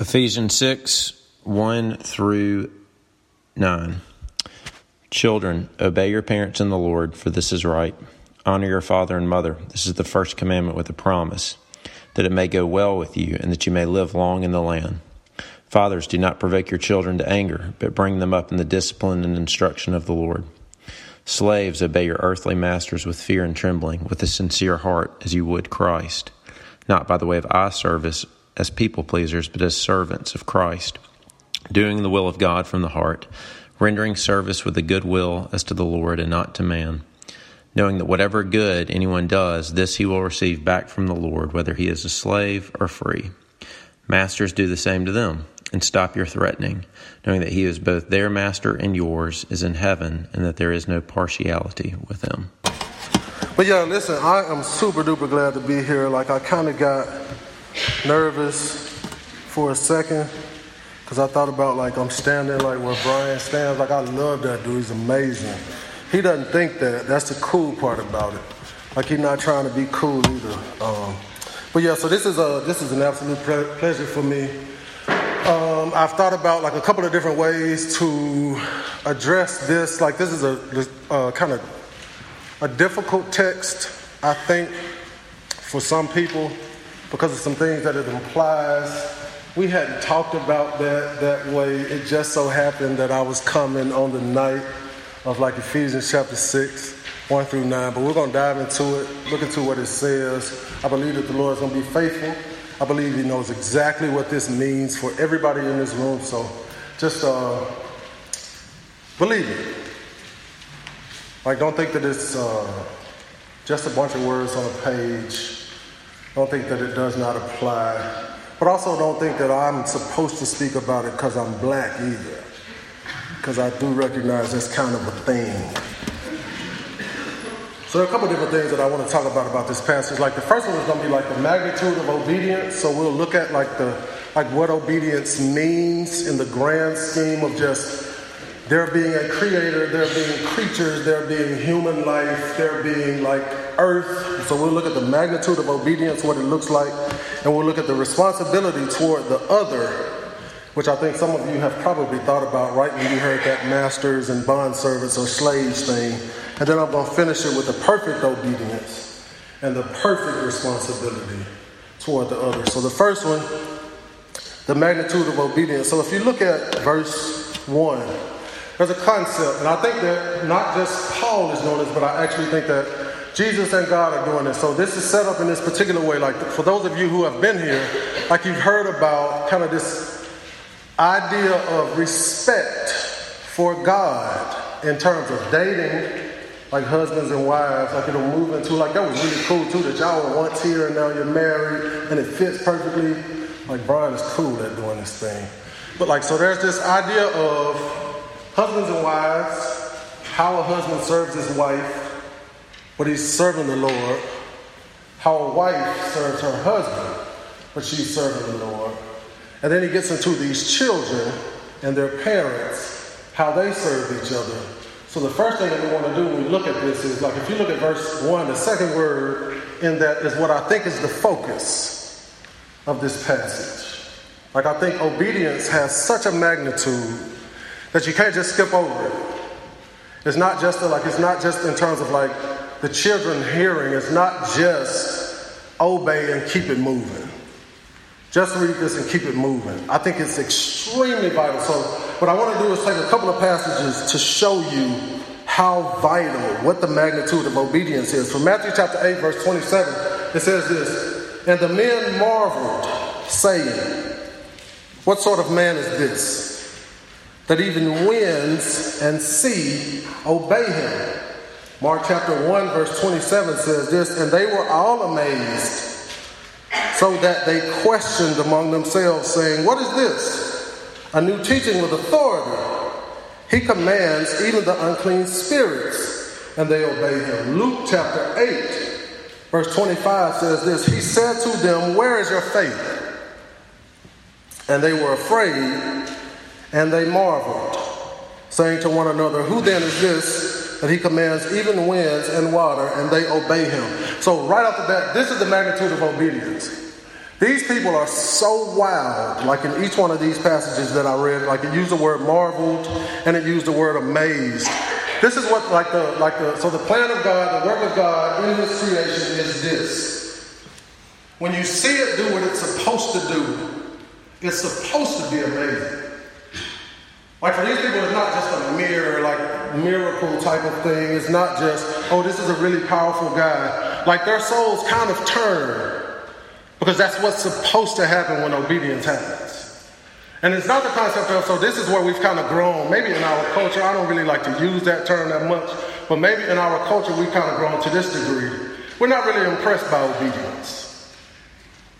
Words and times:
Ephesians 0.00 0.54
6 0.54 1.12
1 1.42 1.96
through 1.96 2.70
9. 3.56 4.00
Children, 5.10 5.68
obey 5.80 6.08
your 6.08 6.22
parents 6.22 6.60
in 6.60 6.70
the 6.70 6.78
Lord, 6.78 7.16
for 7.16 7.30
this 7.30 7.52
is 7.52 7.64
right. 7.64 7.96
Honor 8.46 8.68
your 8.68 8.80
father 8.80 9.16
and 9.16 9.28
mother. 9.28 9.56
This 9.70 9.86
is 9.86 9.94
the 9.94 10.04
first 10.04 10.36
commandment 10.36 10.76
with 10.76 10.88
a 10.88 10.92
promise, 10.92 11.56
that 12.14 12.24
it 12.24 12.30
may 12.30 12.46
go 12.46 12.64
well 12.64 12.96
with 12.96 13.16
you 13.16 13.38
and 13.40 13.50
that 13.50 13.66
you 13.66 13.72
may 13.72 13.86
live 13.86 14.14
long 14.14 14.44
in 14.44 14.52
the 14.52 14.62
land. 14.62 15.00
Fathers, 15.68 16.06
do 16.06 16.16
not 16.16 16.38
provoke 16.38 16.70
your 16.70 16.78
children 16.78 17.18
to 17.18 17.28
anger, 17.28 17.74
but 17.80 17.96
bring 17.96 18.20
them 18.20 18.32
up 18.32 18.52
in 18.52 18.56
the 18.56 18.64
discipline 18.64 19.24
and 19.24 19.36
instruction 19.36 19.94
of 19.94 20.06
the 20.06 20.14
Lord. 20.14 20.44
Slaves, 21.24 21.82
obey 21.82 22.04
your 22.04 22.20
earthly 22.20 22.54
masters 22.54 23.04
with 23.04 23.20
fear 23.20 23.42
and 23.42 23.56
trembling, 23.56 24.04
with 24.04 24.22
a 24.22 24.28
sincere 24.28 24.76
heart, 24.76 25.20
as 25.24 25.34
you 25.34 25.44
would 25.44 25.70
Christ, 25.70 26.30
not 26.88 27.08
by 27.08 27.16
the 27.16 27.26
way 27.26 27.36
of 27.36 27.48
eye 27.50 27.70
service 27.70 28.24
as 28.58 28.70
people 28.70 29.04
pleasers, 29.04 29.48
but 29.48 29.62
as 29.62 29.76
servants 29.76 30.34
of 30.34 30.46
Christ, 30.46 30.98
doing 31.70 32.02
the 32.02 32.10
will 32.10 32.28
of 32.28 32.38
God 32.38 32.66
from 32.66 32.82
the 32.82 32.88
heart, 32.88 33.26
rendering 33.78 34.16
service 34.16 34.64
with 34.64 34.76
a 34.76 34.82
good 34.82 35.04
will 35.04 35.48
as 35.52 35.62
to 35.64 35.74
the 35.74 35.84
Lord 35.84 36.18
and 36.18 36.28
not 36.28 36.54
to 36.56 36.62
man, 36.62 37.02
knowing 37.74 37.98
that 37.98 38.06
whatever 38.06 38.42
good 38.42 38.90
anyone 38.90 39.28
does, 39.28 39.74
this 39.74 39.96
he 39.96 40.04
will 40.04 40.22
receive 40.22 40.64
back 40.64 40.88
from 40.88 41.06
the 41.06 41.14
Lord, 41.14 41.52
whether 41.52 41.74
he 41.74 41.88
is 41.88 42.04
a 42.04 42.08
slave 42.08 42.74
or 42.80 42.88
free. 42.88 43.30
Masters, 44.08 44.52
do 44.52 44.66
the 44.66 44.76
same 44.76 45.06
to 45.06 45.12
them, 45.12 45.46
and 45.72 45.84
stop 45.84 46.16
your 46.16 46.26
threatening, 46.26 46.84
knowing 47.26 47.40
that 47.40 47.52
he 47.52 47.62
is 47.62 47.78
both 47.78 48.08
their 48.08 48.28
master 48.28 48.74
and 48.74 48.96
yours, 48.96 49.46
is 49.50 49.62
in 49.62 49.74
heaven, 49.74 50.28
and 50.32 50.44
that 50.44 50.56
there 50.56 50.72
is 50.72 50.88
no 50.88 51.00
partiality 51.00 51.94
with 52.08 52.22
him. 52.22 52.50
But 53.54 53.66
yeah, 53.66 53.82
listen, 53.82 54.16
I 54.16 54.44
am 54.44 54.62
super 54.62 55.02
duper 55.02 55.28
glad 55.28 55.54
to 55.54 55.60
be 55.60 55.82
here. 55.82 56.08
Like, 56.08 56.30
I 56.30 56.38
kind 56.38 56.68
of 56.68 56.78
got 56.78 57.06
nervous 58.06 58.88
for 59.48 59.70
a 59.70 59.74
second 59.74 60.28
because 61.08 61.18
I 61.18 61.26
thought 61.26 61.48
about 61.48 61.76
like 61.76 61.96
I'm 61.96 62.10
standing 62.10 62.58
like 62.58 62.78
where 62.80 62.96
Brian 63.02 63.38
stands. 63.40 63.78
Like 63.80 63.90
I 63.90 64.00
love 64.00 64.42
that 64.42 64.62
dude. 64.62 64.76
He's 64.76 64.90
amazing. 64.90 65.58
He 66.12 66.20
doesn't 66.20 66.52
think 66.52 66.78
that. 66.80 67.06
That's 67.06 67.30
the 67.30 67.40
cool 67.40 67.74
part 67.76 67.98
about 67.98 68.34
it. 68.34 68.40
Like 68.94 69.06
he's 69.06 69.18
not 69.18 69.40
trying 69.40 69.66
to 69.66 69.74
be 69.74 69.86
cool 69.90 70.26
either. 70.26 70.58
Um, 70.82 71.16
but 71.72 71.82
yeah, 71.82 71.94
so 71.94 72.08
this 72.08 72.26
is 72.26 72.38
a 72.38 72.62
this 72.66 72.82
is 72.82 72.92
an 72.92 73.00
absolute 73.00 73.38
pleasure 73.38 74.04
for 74.04 74.22
me. 74.22 74.50
Um, 75.46 75.92
I've 75.94 76.12
thought 76.12 76.34
about 76.34 76.62
like 76.62 76.74
a 76.74 76.80
couple 76.80 77.04
of 77.04 77.12
different 77.12 77.38
ways 77.38 77.96
to 77.98 78.60
address 79.06 79.66
this. 79.66 80.00
Like 80.00 80.18
this 80.18 80.30
is 80.30 80.44
a 80.44 80.86
uh, 81.10 81.30
kind 81.30 81.52
of 81.52 81.62
a 82.60 82.68
difficult 82.68 83.32
text, 83.32 83.90
I 84.22 84.34
think, 84.34 84.68
for 85.48 85.80
some 85.80 86.06
people 86.08 86.50
because 87.10 87.32
of 87.32 87.38
some 87.38 87.54
things 87.54 87.84
that 87.84 87.96
it 87.96 88.06
implies. 88.08 89.14
We 89.56 89.66
hadn't 89.66 90.02
talked 90.02 90.34
about 90.34 90.78
that 90.78 91.20
that 91.20 91.46
way. 91.46 91.76
It 91.76 92.06
just 92.06 92.32
so 92.32 92.48
happened 92.48 92.98
that 92.98 93.10
I 93.10 93.22
was 93.22 93.40
coming 93.40 93.92
on 93.92 94.12
the 94.12 94.20
night 94.20 94.62
of 95.24 95.40
like 95.40 95.56
Ephesians 95.56 96.10
chapter 96.10 96.36
6, 96.36 96.92
1 97.28 97.44
through 97.46 97.64
9. 97.64 97.94
But 97.94 98.02
we're 98.02 98.14
going 98.14 98.30
to 98.30 98.32
dive 98.32 98.58
into 98.58 99.00
it, 99.00 99.08
look 99.30 99.42
into 99.42 99.62
what 99.62 99.78
it 99.78 99.86
says. 99.86 100.64
I 100.84 100.88
believe 100.88 101.14
that 101.14 101.26
the 101.26 101.32
Lord 101.32 101.54
is 101.54 101.60
going 101.60 101.72
to 101.72 101.78
be 101.80 101.86
faithful. 101.86 102.34
I 102.80 102.84
believe 102.84 103.16
He 103.16 103.22
knows 103.22 103.50
exactly 103.50 104.08
what 104.10 104.30
this 104.30 104.48
means 104.48 104.96
for 104.96 105.12
everybody 105.18 105.60
in 105.60 105.78
this 105.78 105.94
room. 105.94 106.20
So 106.20 106.48
just 106.98 107.24
uh, 107.24 107.64
believe 109.18 109.48
it. 109.48 109.76
Like, 111.44 111.58
don't 111.58 111.74
think 111.74 111.92
that 111.92 112.04
it's 112.04 112.36
uh, 112.36 112.84
just 113.64 113.86
a 113.86 113.90
bunch 113.90 114.14
of 114.14 114.24
words 114.26 114.54
on 114.54 114.64
a 114.64 114.74
page 114.82 115.67
don't 116.38 116.50
think 116.50 116.68
that 116.68 116.80
it 116.80 116.94
does 116.94 117.16
not 117.16 117.34
apply. 117.34 117.98
But 118.60 118.68
also 118.68 118.96
don't 118.96 119.18
think 119.18 119.38
that 119.38 119.50
I'm 119.50 119.84
supposed 119.86 120.38
to 120.38 120.46
speak 120.46 120.76
about 120.76 121.04
it 121.04 121.10
because 121.10 121.36
I'm 121.36 121.52
black 121.58 122.00
either. 122.00 122.44
Because 123.38 123.58
I 123.58 123.76
do 123.78 123.88
recognize 123.88 124.52
that's 124.52 124.72
kind 124.72 124.94
of 124.94 125.04
a 125.08 125.10
thing. 125.10 125.52
So 127.88 127.98
there 127.98 128.06
are 128.06 128.08
a 128.08 128.12
couple 128.12 128.28
different 128.28 128.52
things 128.52 128.70
that 128.70 128.78
I 128.78 128.88
want 128.88 129.04
to 129.04 129.12
talk 129.12 129.24
about 129.24 129.50
about 129.50 129.66
this 129.66 129.84
passage. 129.84 130.20
Like 130.20 130.36
the 130.36 130.40
first 130.40 130.68
one 130.68 130.76
is 130.76 130.86
going 130.86 131.00
to 131.00 131.06
be 131.06 131.10
like 131.10 131.28
the 131.28 131.40
magnitude 131.40 131.98
of 131.98 132.08
obedience. 132.08 132.76
So 132.76 132.96
we'll 132.96 133.10
look 133.10 133.34
at 133.34 133.52
like 133.52 133.76
the 133.76 134.00
like 134.36 134.46
what 134.52 134.70
obedience 134.70 135.40
means 135.40 136.28
in 136.28 136.38
the 136.38 136.46
grand 136.46 136.96
scheme 136.96 137.42
of 137.42 137.56
just 137.56 138.16
there 138.68 138.88
being 138.92 139.12
a 139.12 139.28
creator, 139.28 139.88
there 139.88 140.06
being 140.14 140.46
creatures, 140.46 141.04
there 141.04 141.26
being 141.26 141.60
human 141.66 142.04
life, 142.04 142.56
there 142.56 142.84
being 142.84 143.24
like 143.24 143.67
earth. 143.78 144.46
So 144.48 144.56
we'll 144.56 144.72
look 144.72 144.86
at 144.86 144.94
the 144.94 145.00
magnitude 145.00 145.58
of 145.58 145.68
obedience, 145.68 146.22
what 146.24 146.36
it 146.36 146.42
looks 146.42 146.68
like, 146.70 146.92
and 147.44 147.54
we'll 147.54 147.64
look 147.64 147.78
at 147.78 147.86
the 147.86 147.94
responsibility 147.94 148.86
toward 148.92 149.24
the 149.24 149.38
other, 149.48 149.88
which 150.74 150.88
I 150.88 150.96
think 150.96 151.16
some 151.16 151.30
of 151.30 151.48
you 151.48 151.60
have 151.60 151.72
probably 151.80 152.18
thought 152.20 152.46
about 152.46 152.76
right 152.76 152.92
when 152.92 153.12
you 153.12 153.18
heard 153.18 153.40
that 153.44 153.66
masters 153.66 154.30
and 154.30 154.46
bond 154.46 154.76
servants 154.76 155.16
or 155.16 155.26
slaves 155.26 155.86
thing. 155.86 156.12
And 156.58 156.68
then 156.68 156.78
I'm 156.78 156.90
going 156.90 157.06
to 157.06 157.12
finish 157.12 157.44
it 157.46 157.56
with 157.56 157.66
the 157.66 157.84
perfect 157.84 158.24
obedience 158.24 159.28
and 159.62 159.74
the 159.74 159.82
perfect 159.82 160.44
responsibility 160.44 161.44
toward 162.00 162.28
the 162.28 162.38
other. 162.38 162.66
So 162.66 162.80
the 162.80 162.90
first 162.90 163.24
one, 163.24 163.42
the 164.66 164.74
magnitude 164.74 165.26
of 165.28 165.38
obedience. 165.38 165.88
So 165.88 166.00
if 166.00 166.12
you 166.12 166.20
look 166.20 166.42
at 166.42 166.74
verse 166.80 167.56
1, 167.66 168.06
there's 168.76 168.90
a 168.90 168.94
concept, 168.94 169.58
and 169.58 169.68
I 169.68 169.74
think 169.82 170.00
that 170.02 170.46
not 170.46 170.76
just 170.76 171.12
Paul 171.20 171.50
is 171.50 171.60
doing 171.62 171.78
this, 171.78 171.92
but 171.94 172.04
I 172.04 172.22
actually 172.22 172.46
think 172.46 172.68
that 172.68 173.07
Jesus 173.34 173.72
and 173.72 173.86
God 173.88 174.14
are 174.14 174.24
doing 174.24 174.44
this. 174.44 174.60
So 174.60 174.74
this 174.74 174.96
is 174.96 175.08
set 175.08 175.26
up 175.26 175.40
in 175.40 175.46
this 175.46 175.60
particular 175.60 176.00
way. 176.04 176.18
Like 176.18 176.36
for 176.36 176.62
those 176.62 176.84
of 176.84 176.98
you 176.98 177.08
who 177.08 177.24
have 177.24 177.40
been 177.40 177.58
here, 177.58 177.86
like 178.30 178.44
you've 178.44 178.60
heard 178.60 178.86
about 178.94 179.48
kind 179.48 179.62
of 179.62 179.70
this 179.70 180.28
idea 180.98 181.54
of 181.78 181.96
respect 181.98 182.90
for 182.90 183.82
God 183.84 184.84
in 184.84 184.98
terms 184.98 185.30
of 185.30 185.50
dating, 185.50 186.30
like 186.72 186.84
husbands 186.84 187.30
and 187.30 187.46
wives, 187.46 187.92
like 187.94 188.08
it'll 188.08 188.20
move 188.36 188.54
into 188.54 188.74
like 188.74 188.92
that 188.94 189.08
was 189.08 189.24
really 189.24 189.44
cool 189.44 189.70
too 189.70 189.82
that 189.88 189.98
y'all 189.98 190.28
were 190.28 190.36
once 190.36 190.62
here 190.62 190.86
and 190.86 190.96
now 190.96 191.08
you're 191.08 191.24
married 191.24 192.10
and 192.10 192.18
it 192.18 192.24
fits 192.24 192.62
perfectly. 192.62 193.14
Like 193.68 193.86
Brian 193.86 194.14
is 194.14 194.22
cool 194.34 194.60
at 194.62 194.76
doing 194.76 194.98
this 194.98 195.18
thing. 195.18 195.46
But 195.98 196.08
like 196.08 196.22
so 196.22 196.36
there's 196.36 196.60
this 196.60 196.80
idea 196.84 197.28
of 197.28 198.06
Husbands 198.58 198.90
and 198.90 199.04
wives, 199.04 199.94
how 200.32 200.58
a 200.58 200.62
husband 200.64 201.00
serves 201.02 201.32
his 201.32 201.56
wife, 201.56 202.07
but 202.98 203.06
he's 203.06 203.26
serving 203.26 203.68
the 203.68 203.76
Lord. 203.76 204.20
How 205.20 205.36
a 205.36 205.54
wife 205.54 205.96
serves 206.12 206.42
her 206.42 206.62
husband, 206.62 207.26
but 207.74 207.84
she's 207.84 208.14
serving 208.14 208.58
the 208.58 208.66
Lord. 208.66 208.92
And 209.62 209.72
then 209.72 209.82
he 209.82 209.88
gets 209.88 210.10
into 210.10 210.30
these 210.38 210.76
children 210.76 211.32
and 211.82 211.96
their 211.96 212.22
parents, 212.22 213.22
how 213.34 213.52
they 213.52 213.72
serve 213.72 214.22
each 214.22 214.32
other. 214.32 214.60
So 215.06 215.20
the 215.20 215.30
first 215.30 215.58
thing 215.58 215.70
that 215.70 215.82
we 215.82 215.90
want 215.90 216.06
to 216.06 216.14
do 216.14 216.24
when 216.26 216.44
we 216.44 216.48
look 216.50 216.66
at 216.66 216.74
this 216.82 217.04
is 217.04 217.22
like 217.22 217.36
if 217.36 217.48
you 217.48 217.56
look 217.56 217.70
at 217.70 217.78
verse 217.78 218.22
1, 218.22 218.48
the 218.48 218.54
second 218.54 218.94
word 218.94 219.62
in 219.80 219.98
that 220.00 220.18
is 220.18 220.36
what 220.36 220.50
I 220.50 220.68
think 220.68 220.86
is 220.86 221.00
the 221.00 221.08
focus 221.08 222.36
of 222.86 223.00
this 223.00 223.26
passage. 223.26 224.12
Like 224.54 224.66
I 224.66 224.78
think 224.78 225.00
obedience 225.00 225.68
has 225.68 225.94
such 225.94 226.26
a 226.26 226.32
magnitude 226.32 227.18
that 227.92 228.06
you 228.06 228.12
can't 228.12 228.34
just 228.34 228.54
skip 228.54 228.72
over 228.74 229.06
it. 229.06 229.38
It's 230.26 230.36
not 230.36 230.60
just 230.60 230.82
a, 230.82 230.86
like 230.86 231.06
it's 231.06 231.18
not 231.18 231.40
just 231.40 231.64
in 231.66 231.74
terms 231.74 232.00
of 232.00 232.10
like 232.10 232.30
the 232.80 232.88
children 232.88 233.42
hearing. 233.54 233.92
is 233.92 234.12
not 234.12 234.48
just 234.56 235.60
obey 235.80 236.32
and 236.32 236.50
keep 236.50 236.64
it 236.64 236.78
moving. 236.78 237.28
Just 238.30 238.56
read 238.56 238.76
this 238.76 238.96
and 238.96 239.08
keep 239.08 239.22
it 239.22 239.34
moving. 239.34 239.88
I 239.88 239.98
think 239.98 240.20
it's 240.20 240.38
extremely 240.38 241.30
vital. 241.30 241.60
So 241.60 241.80
what 242.18 242.28
I 242.28 242.34
want 242.34 242.56
to 242.56 242.62
do 242.62 242.72
is 242.72 242.84
take 242.84 242.96
a 242.96 243.08
couple 243.08 243.30
of 243.30 243.40
passages 243.40 244.12
to 244.12 244.18
show 244.18 244.60
you 244.70 245.20
how 245.46 245.98
vital, 246.00 246.40
what 246.64 246.80
the 246.80 246.86
magnitude 246.86 247.46
of 247.46 247.56
obedience 247.56 248.12
is. 248.12 248.30
From 248.30 248.44
Matthew 248.44 248.70
chapter 248.76 248.98
8, 249.04 249.18
verse 249.18 249.42
27, 249.44 250.36
it 250.36 250.40
says 250.40 250.68
this, 250.68 251.48
and 251.48 251.58
the 251.58 251.68
men 251.68 252.18
marveled, 252.18 252.84
saying, 253.28 254.14
What 255.04 255.20
sort 255.20 255.38
of 255.38 255.50
man 255.50 255.76
is 255.76 255.86
this? 255.98 256.58
that 257.48 257.60
even 257.60 258.06
winds 258.06 259.00
and 259.02 259.20
sea 259.20 260.04
obey 260.24 260.70
him. 260.70 261.17
Mark 261.80 262.02
chapter 262.08 262.48
1, 262.48 262.66
verse 262.70 263.00
27 263.00 263.56
says 263.56 263.90
this, 263.90 264.18
and 264.18 264.32
they 264.32 264.46
were 264.46 264.68
all 264.68 265.12
amazed, 265.12 266.10
so 266.94 267.16
that 267.18 267.46
they 267.46 267.60
questioned 267.82 268.36
among 268.38 268.72
themselves, 268.72 269.28
saying, 269.28 269.64
What 269.64 269.80
is 269.80 269.94
this? 269.94 271.08
A 271.14 271.20
new 271.20 271.42
teaching 271.44 271.80
with 271.80 271.92
authority. 271.92 272.64
He 273.50 273.60
commands 273.60 274.42
even 274.42 274.64
the 274.64 274.90
unclean 274.90 275.26
spirits, 275.26 276.58
and 276.58 276.68
they 276.68 276.84
obey 276.84 277.24
him. 277.24 277.58
Luke 277.58 277.86
chapter 277.88 278.36
8, 278.36 279.50
verse 279.52 279.72
25 279.74 280.34
says 280.34 280.64
this 280.64 280.84
He 280.86 281.00
said 281.00 281.40
to 281.44 281.56
them, 281.58 281.94
Where 281.94 282.18
is 282.18 282.28
your 282.28 282.40
faith? 282.40 282.96
And 284.68 284.82
they 284.82 284.92
were 284.92 285.12
afraid 285.12 286.08
and 286.72 286.92
they 286.92 287.08
marveled, 287.08 287.78
saying 288.50 288.82
to 288.82 288.90
one 288.90 289.06
another, 289.06 289.42
Who 289.42 289.62
then 289.62 289.82
is 289.82 290.00
this 290.00 290.57
that 290.80 290.90
he 290.90 290.98
commands 290.98 291.52
even 291.52 291.86
winds 291.86 292.28
and 292.28 292.52
water, 292.52 292.88
and 292.94 293.10
they 293.10 293.26
obey 293.28 293.64
him? 293.64 294.20
So, 294.20 294.46
right 294.46 294.64
off 294.64 294.76
the 294.76 294.86
bat, 294.86 295.14
this 295.14 295.30
is 295.30 295.38
the 295.38 295.46
magnitude 295.46 295.92
of 295.92 296.02
obedience. 296.02 296.78
These 297.40 297.68
people 297.68 297.94
are 297.94 298.06
so 298.08 298.74
wild, 298.76 299.46
like 299.46 299.64
in 299.64 299.84
each 299.84 299.96
one 299.96 300.10
of 300.10 300.18
these 300.18 300.38
passages 300.38 300.92
that 300.94 301.06
I 301.06 301.14
read, 301.22 301.42
like 301.42 301.62
it 301.62 301.72
used 301.72 301.90
the 301.90 301.96
word 301.96 302.22
marveled 302.22 302.84
and 303.26 303.36
it 303.36 303.46
used 303.46 303.66
the 303.66 303.72
word 303.72 303.96
amazed. 303.96 304.68
This 305.20 305.36
is 305.36 305.48
what, 305.50 305.70
like 305.70 305.92
the, 305.92 306.16
like 306.18 306.36
the, 306.38 306.56
so 306.56 306.68
the 306.68 306.78
plan 306.78 307.10
of 307.10 307.22
God, 307.22 307.62
the 307.62 307.68
work 307.68 307.90
of 307.90 307.94
God 307.94 308.48
in 308.48 308.56
this 308.56 308.82
creation 308.82 309.38
is 309.38 309.62
this. 309.62 310.64
When 311.38 311.54
you 311.54 311.62
see 311.62 311.96
it 311.96 312.16
do 312.16 312.32
what 312.34 312.42
it's 312.42 312.58
supposed 312.58 313.12
to 313.12 313.32
do, 313.32 313.84
it's 314.40 314.58
supposed 314.58 315.22
to 315.22 315.30
be 315.30 315.40
amazing. 315.40 316.07
Like 317.40 317.54
for 317.54 317.64
these 317.64 317.76
people, 317.76 318.00
it's 318.02 318.12
not 318.12 318.32
just 318.32 318.52
a 318.52 318.76
mere, 318.76 319.22
like, 319.22 319.38
miracle 319.76 320.40
type 320.40 320.64
of 320.64 320.82
thing. 320.82 321.16
It's 321.16 321.28
not 321.28 321.58
just, 321.58 321.86
oh, 322.10 322.22
this 322.22 322.38
is 322.38 322.48
a 322.48 322.54
really 322.54 322.84
powerful 322.86 323.30
guy. 323.30 324.04
Like 324.06 324.24
their 324.24 324.40
souls 324.40 324.86
kind 324.88 325.10
of 325.10 325.24
turn 325.26 326.04
because 326.78 326.96
that's 326.96 327.20
what's 327.22 327.42
supposed 327.42 327.96
to 327.96 328.06
happen 328.06 328.42
when 328.42 328.52
obedience 328.54 329.04
happens. 329.04 329.88
And 330.42 330.54
it's 330.54 330.66
not 330.66 330.84
the 330.84 330.90
concept 330.90 331.30
of, 331.30 331.44
so 331.44 331.58
this 331.58 331.76
is 331.76 331.88
where 331.88 332.04
we've 332.04 332.20
kind 332.20 332.38
of 332.38 332.48
grown. 332.48 332.90
Maybe 332.90 333.12
in 333.12 333.22
our 333.22 333.44
culture, 333.46 333.82
I 333.82 333.92
don't 333.92 334.08
really 334.08 334.24
like 334.24 334.44
to 334.44 334.64
use 334.64 334.84
that 334.84 335.06
term 335.06 335.28
that 335.30 335.48
much, 335.48 335.68
but 336.08 336.16
maybe 336.16 336.44
in 336.44 336.58
our 336.58 336.86
culture, 336.86 337.14
we've 337.16 337.32
kind 337.32 337.50
of 337.50 337.56
grown 337.56 337.82
to 337.82 337.90
this 337.90 338.12
degree. 338.12 338.68
We're 339.00 339.08
not 339.08 339.26
really 339.26 339.48
impressed 339.48 339.90
by 339.90 340.00
obedience. 340.00 341.12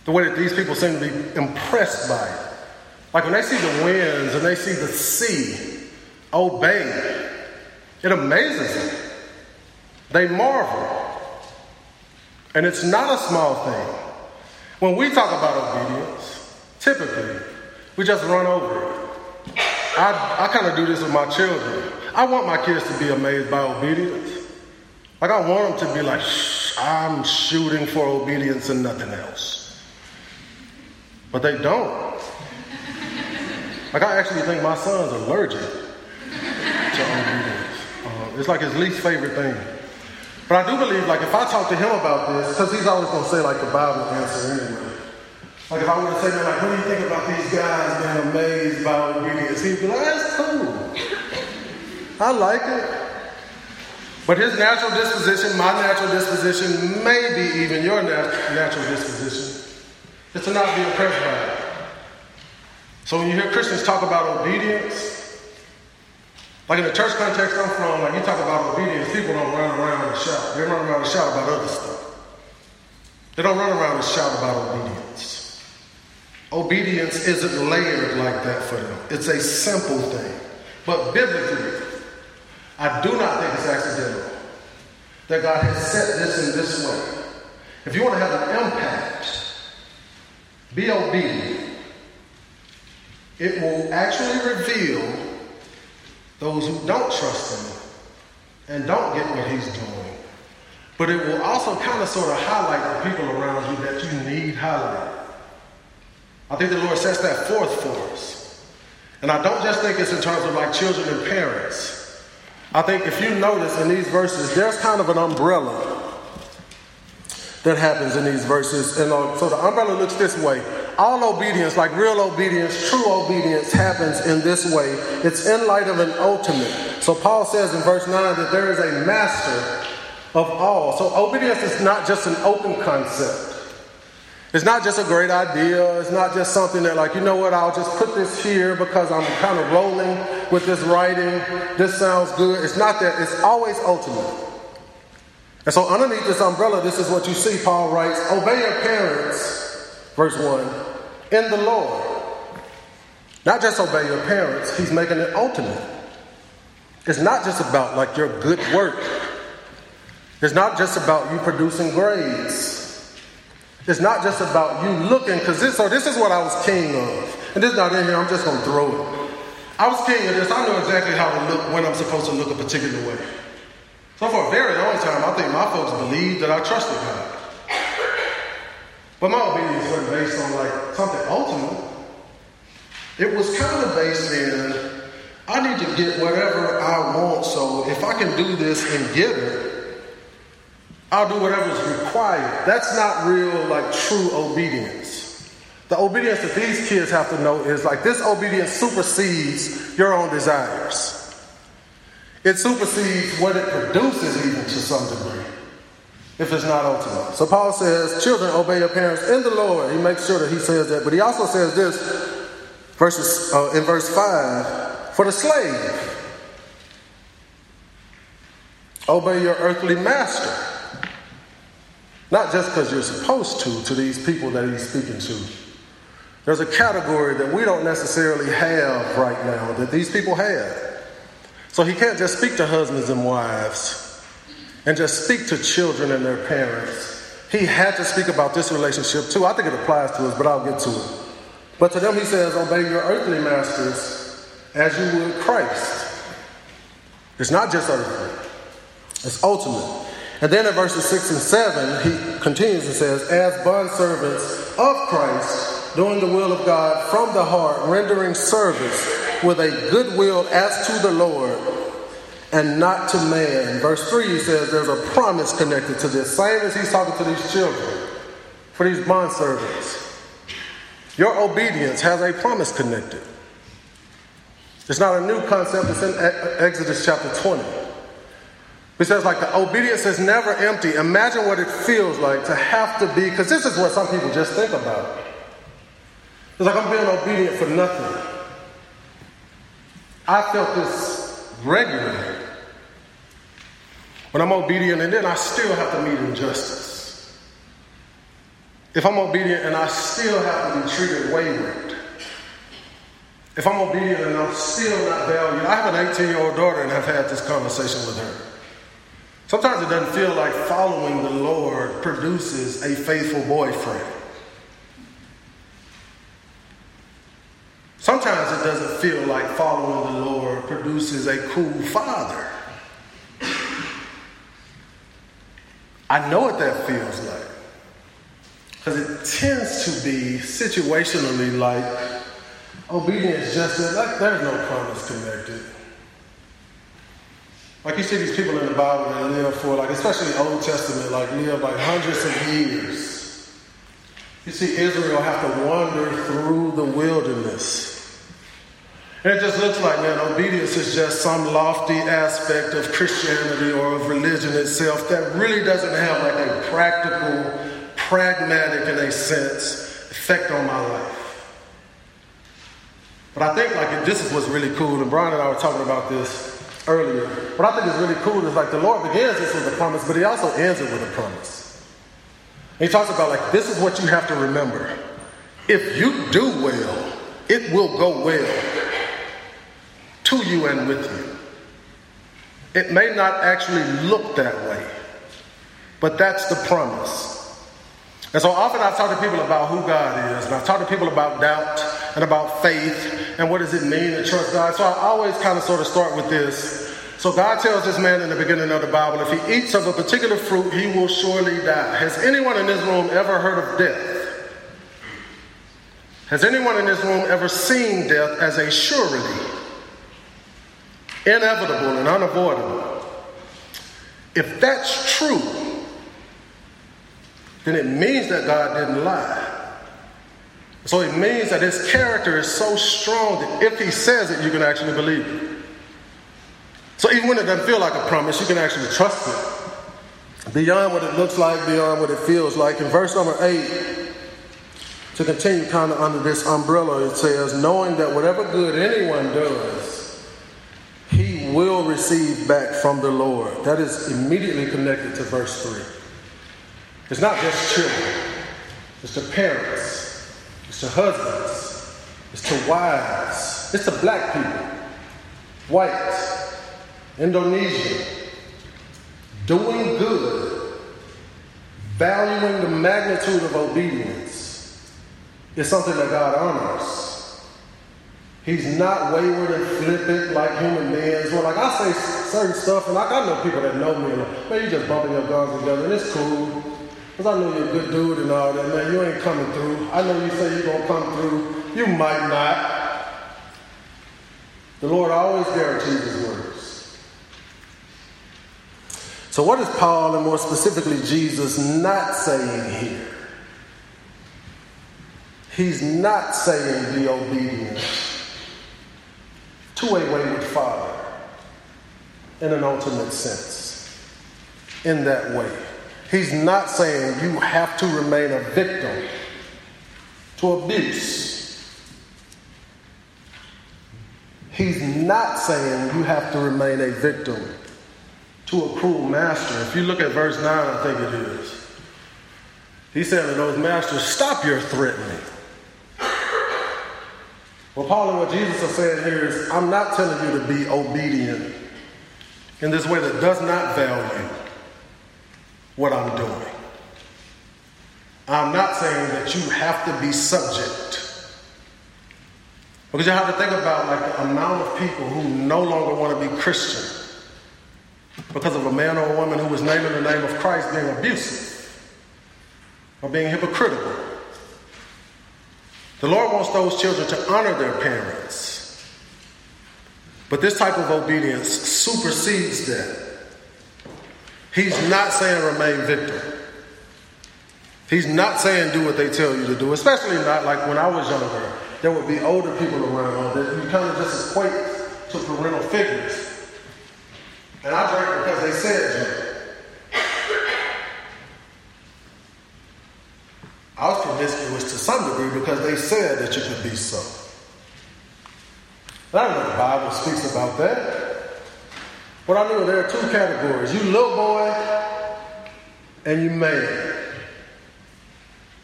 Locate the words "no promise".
334.41-335.07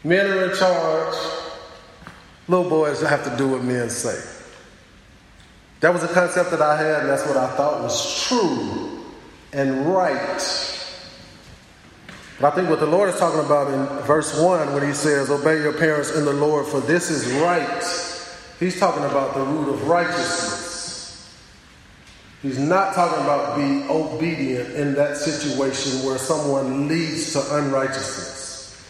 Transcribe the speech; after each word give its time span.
Men 0.04 0.28
are 0.28 0.52
in 0.52 0.58
charge. 0.58 1.16
Little 2.48 2.70
boys 2.70 3.02
have 3.02 3.24
to 3.24 3.36
do 3.38 3.48
what 3.48 3.64
men 3.64 3.90
say. 3.90 4.24
That 5.80 5.92
was 5.92 6.04
a 6.04 6.08
concept 6.08 6.52
that 6.52 6.62
I 6.62 6.78
had, 6.78 7.02
and 7.02 7.10
that's 7.10 7.25
what 7.25 7.38
I 7.38 7.48
thought 7.56 7.82
was 7.82 8.24
true 8.28 9.04
and 9.52 9.88
right. 9.88 10.85
But 12.39 12.51
I 12.51 12.56
think 12.56 12.70
what 12.70 12.80
the 12.80 12.86
Lord 12.86 13.10
is 13.10 13.18
talking 13.18 13.39
about 13.39 13.72
in 13.74 14.06
verse 14.06 14.39
1 14.39 14.74
when 14.74 14.86
he 14.86 14.94
says, 14.94 15.30
Obey 15.30 15.62
your 15.62 15.74
parents 15.74 16.15
in 16.15 16.25
the 16.25 16.34
Lord, 16.34 16.68
for 16.68 16.82
this 16.82 17.10
is 17.10 17.32
right, 17.42 17.84
he's 18.60 18.77
talking 18.77 19.06
about 19.06 19.34
the 19.34 19.42
root 19.42 19.70
of 19.74 19.88
righteousness. 19.88 20.63
He's 22.42 22.60
not 22.60 22.94
talking 22.94 23.24
about 23.24 23.58
be 23.58 23.89
obedient 23.89 24.75
in 24.75 24.94
that 24.96 25.18
situation 25.18 26.06
where 26.06 26.18
someone 26.18 26.88
leads 26.88 27.34
to 27.34 27.56
unrighteousness. 27.56 28.86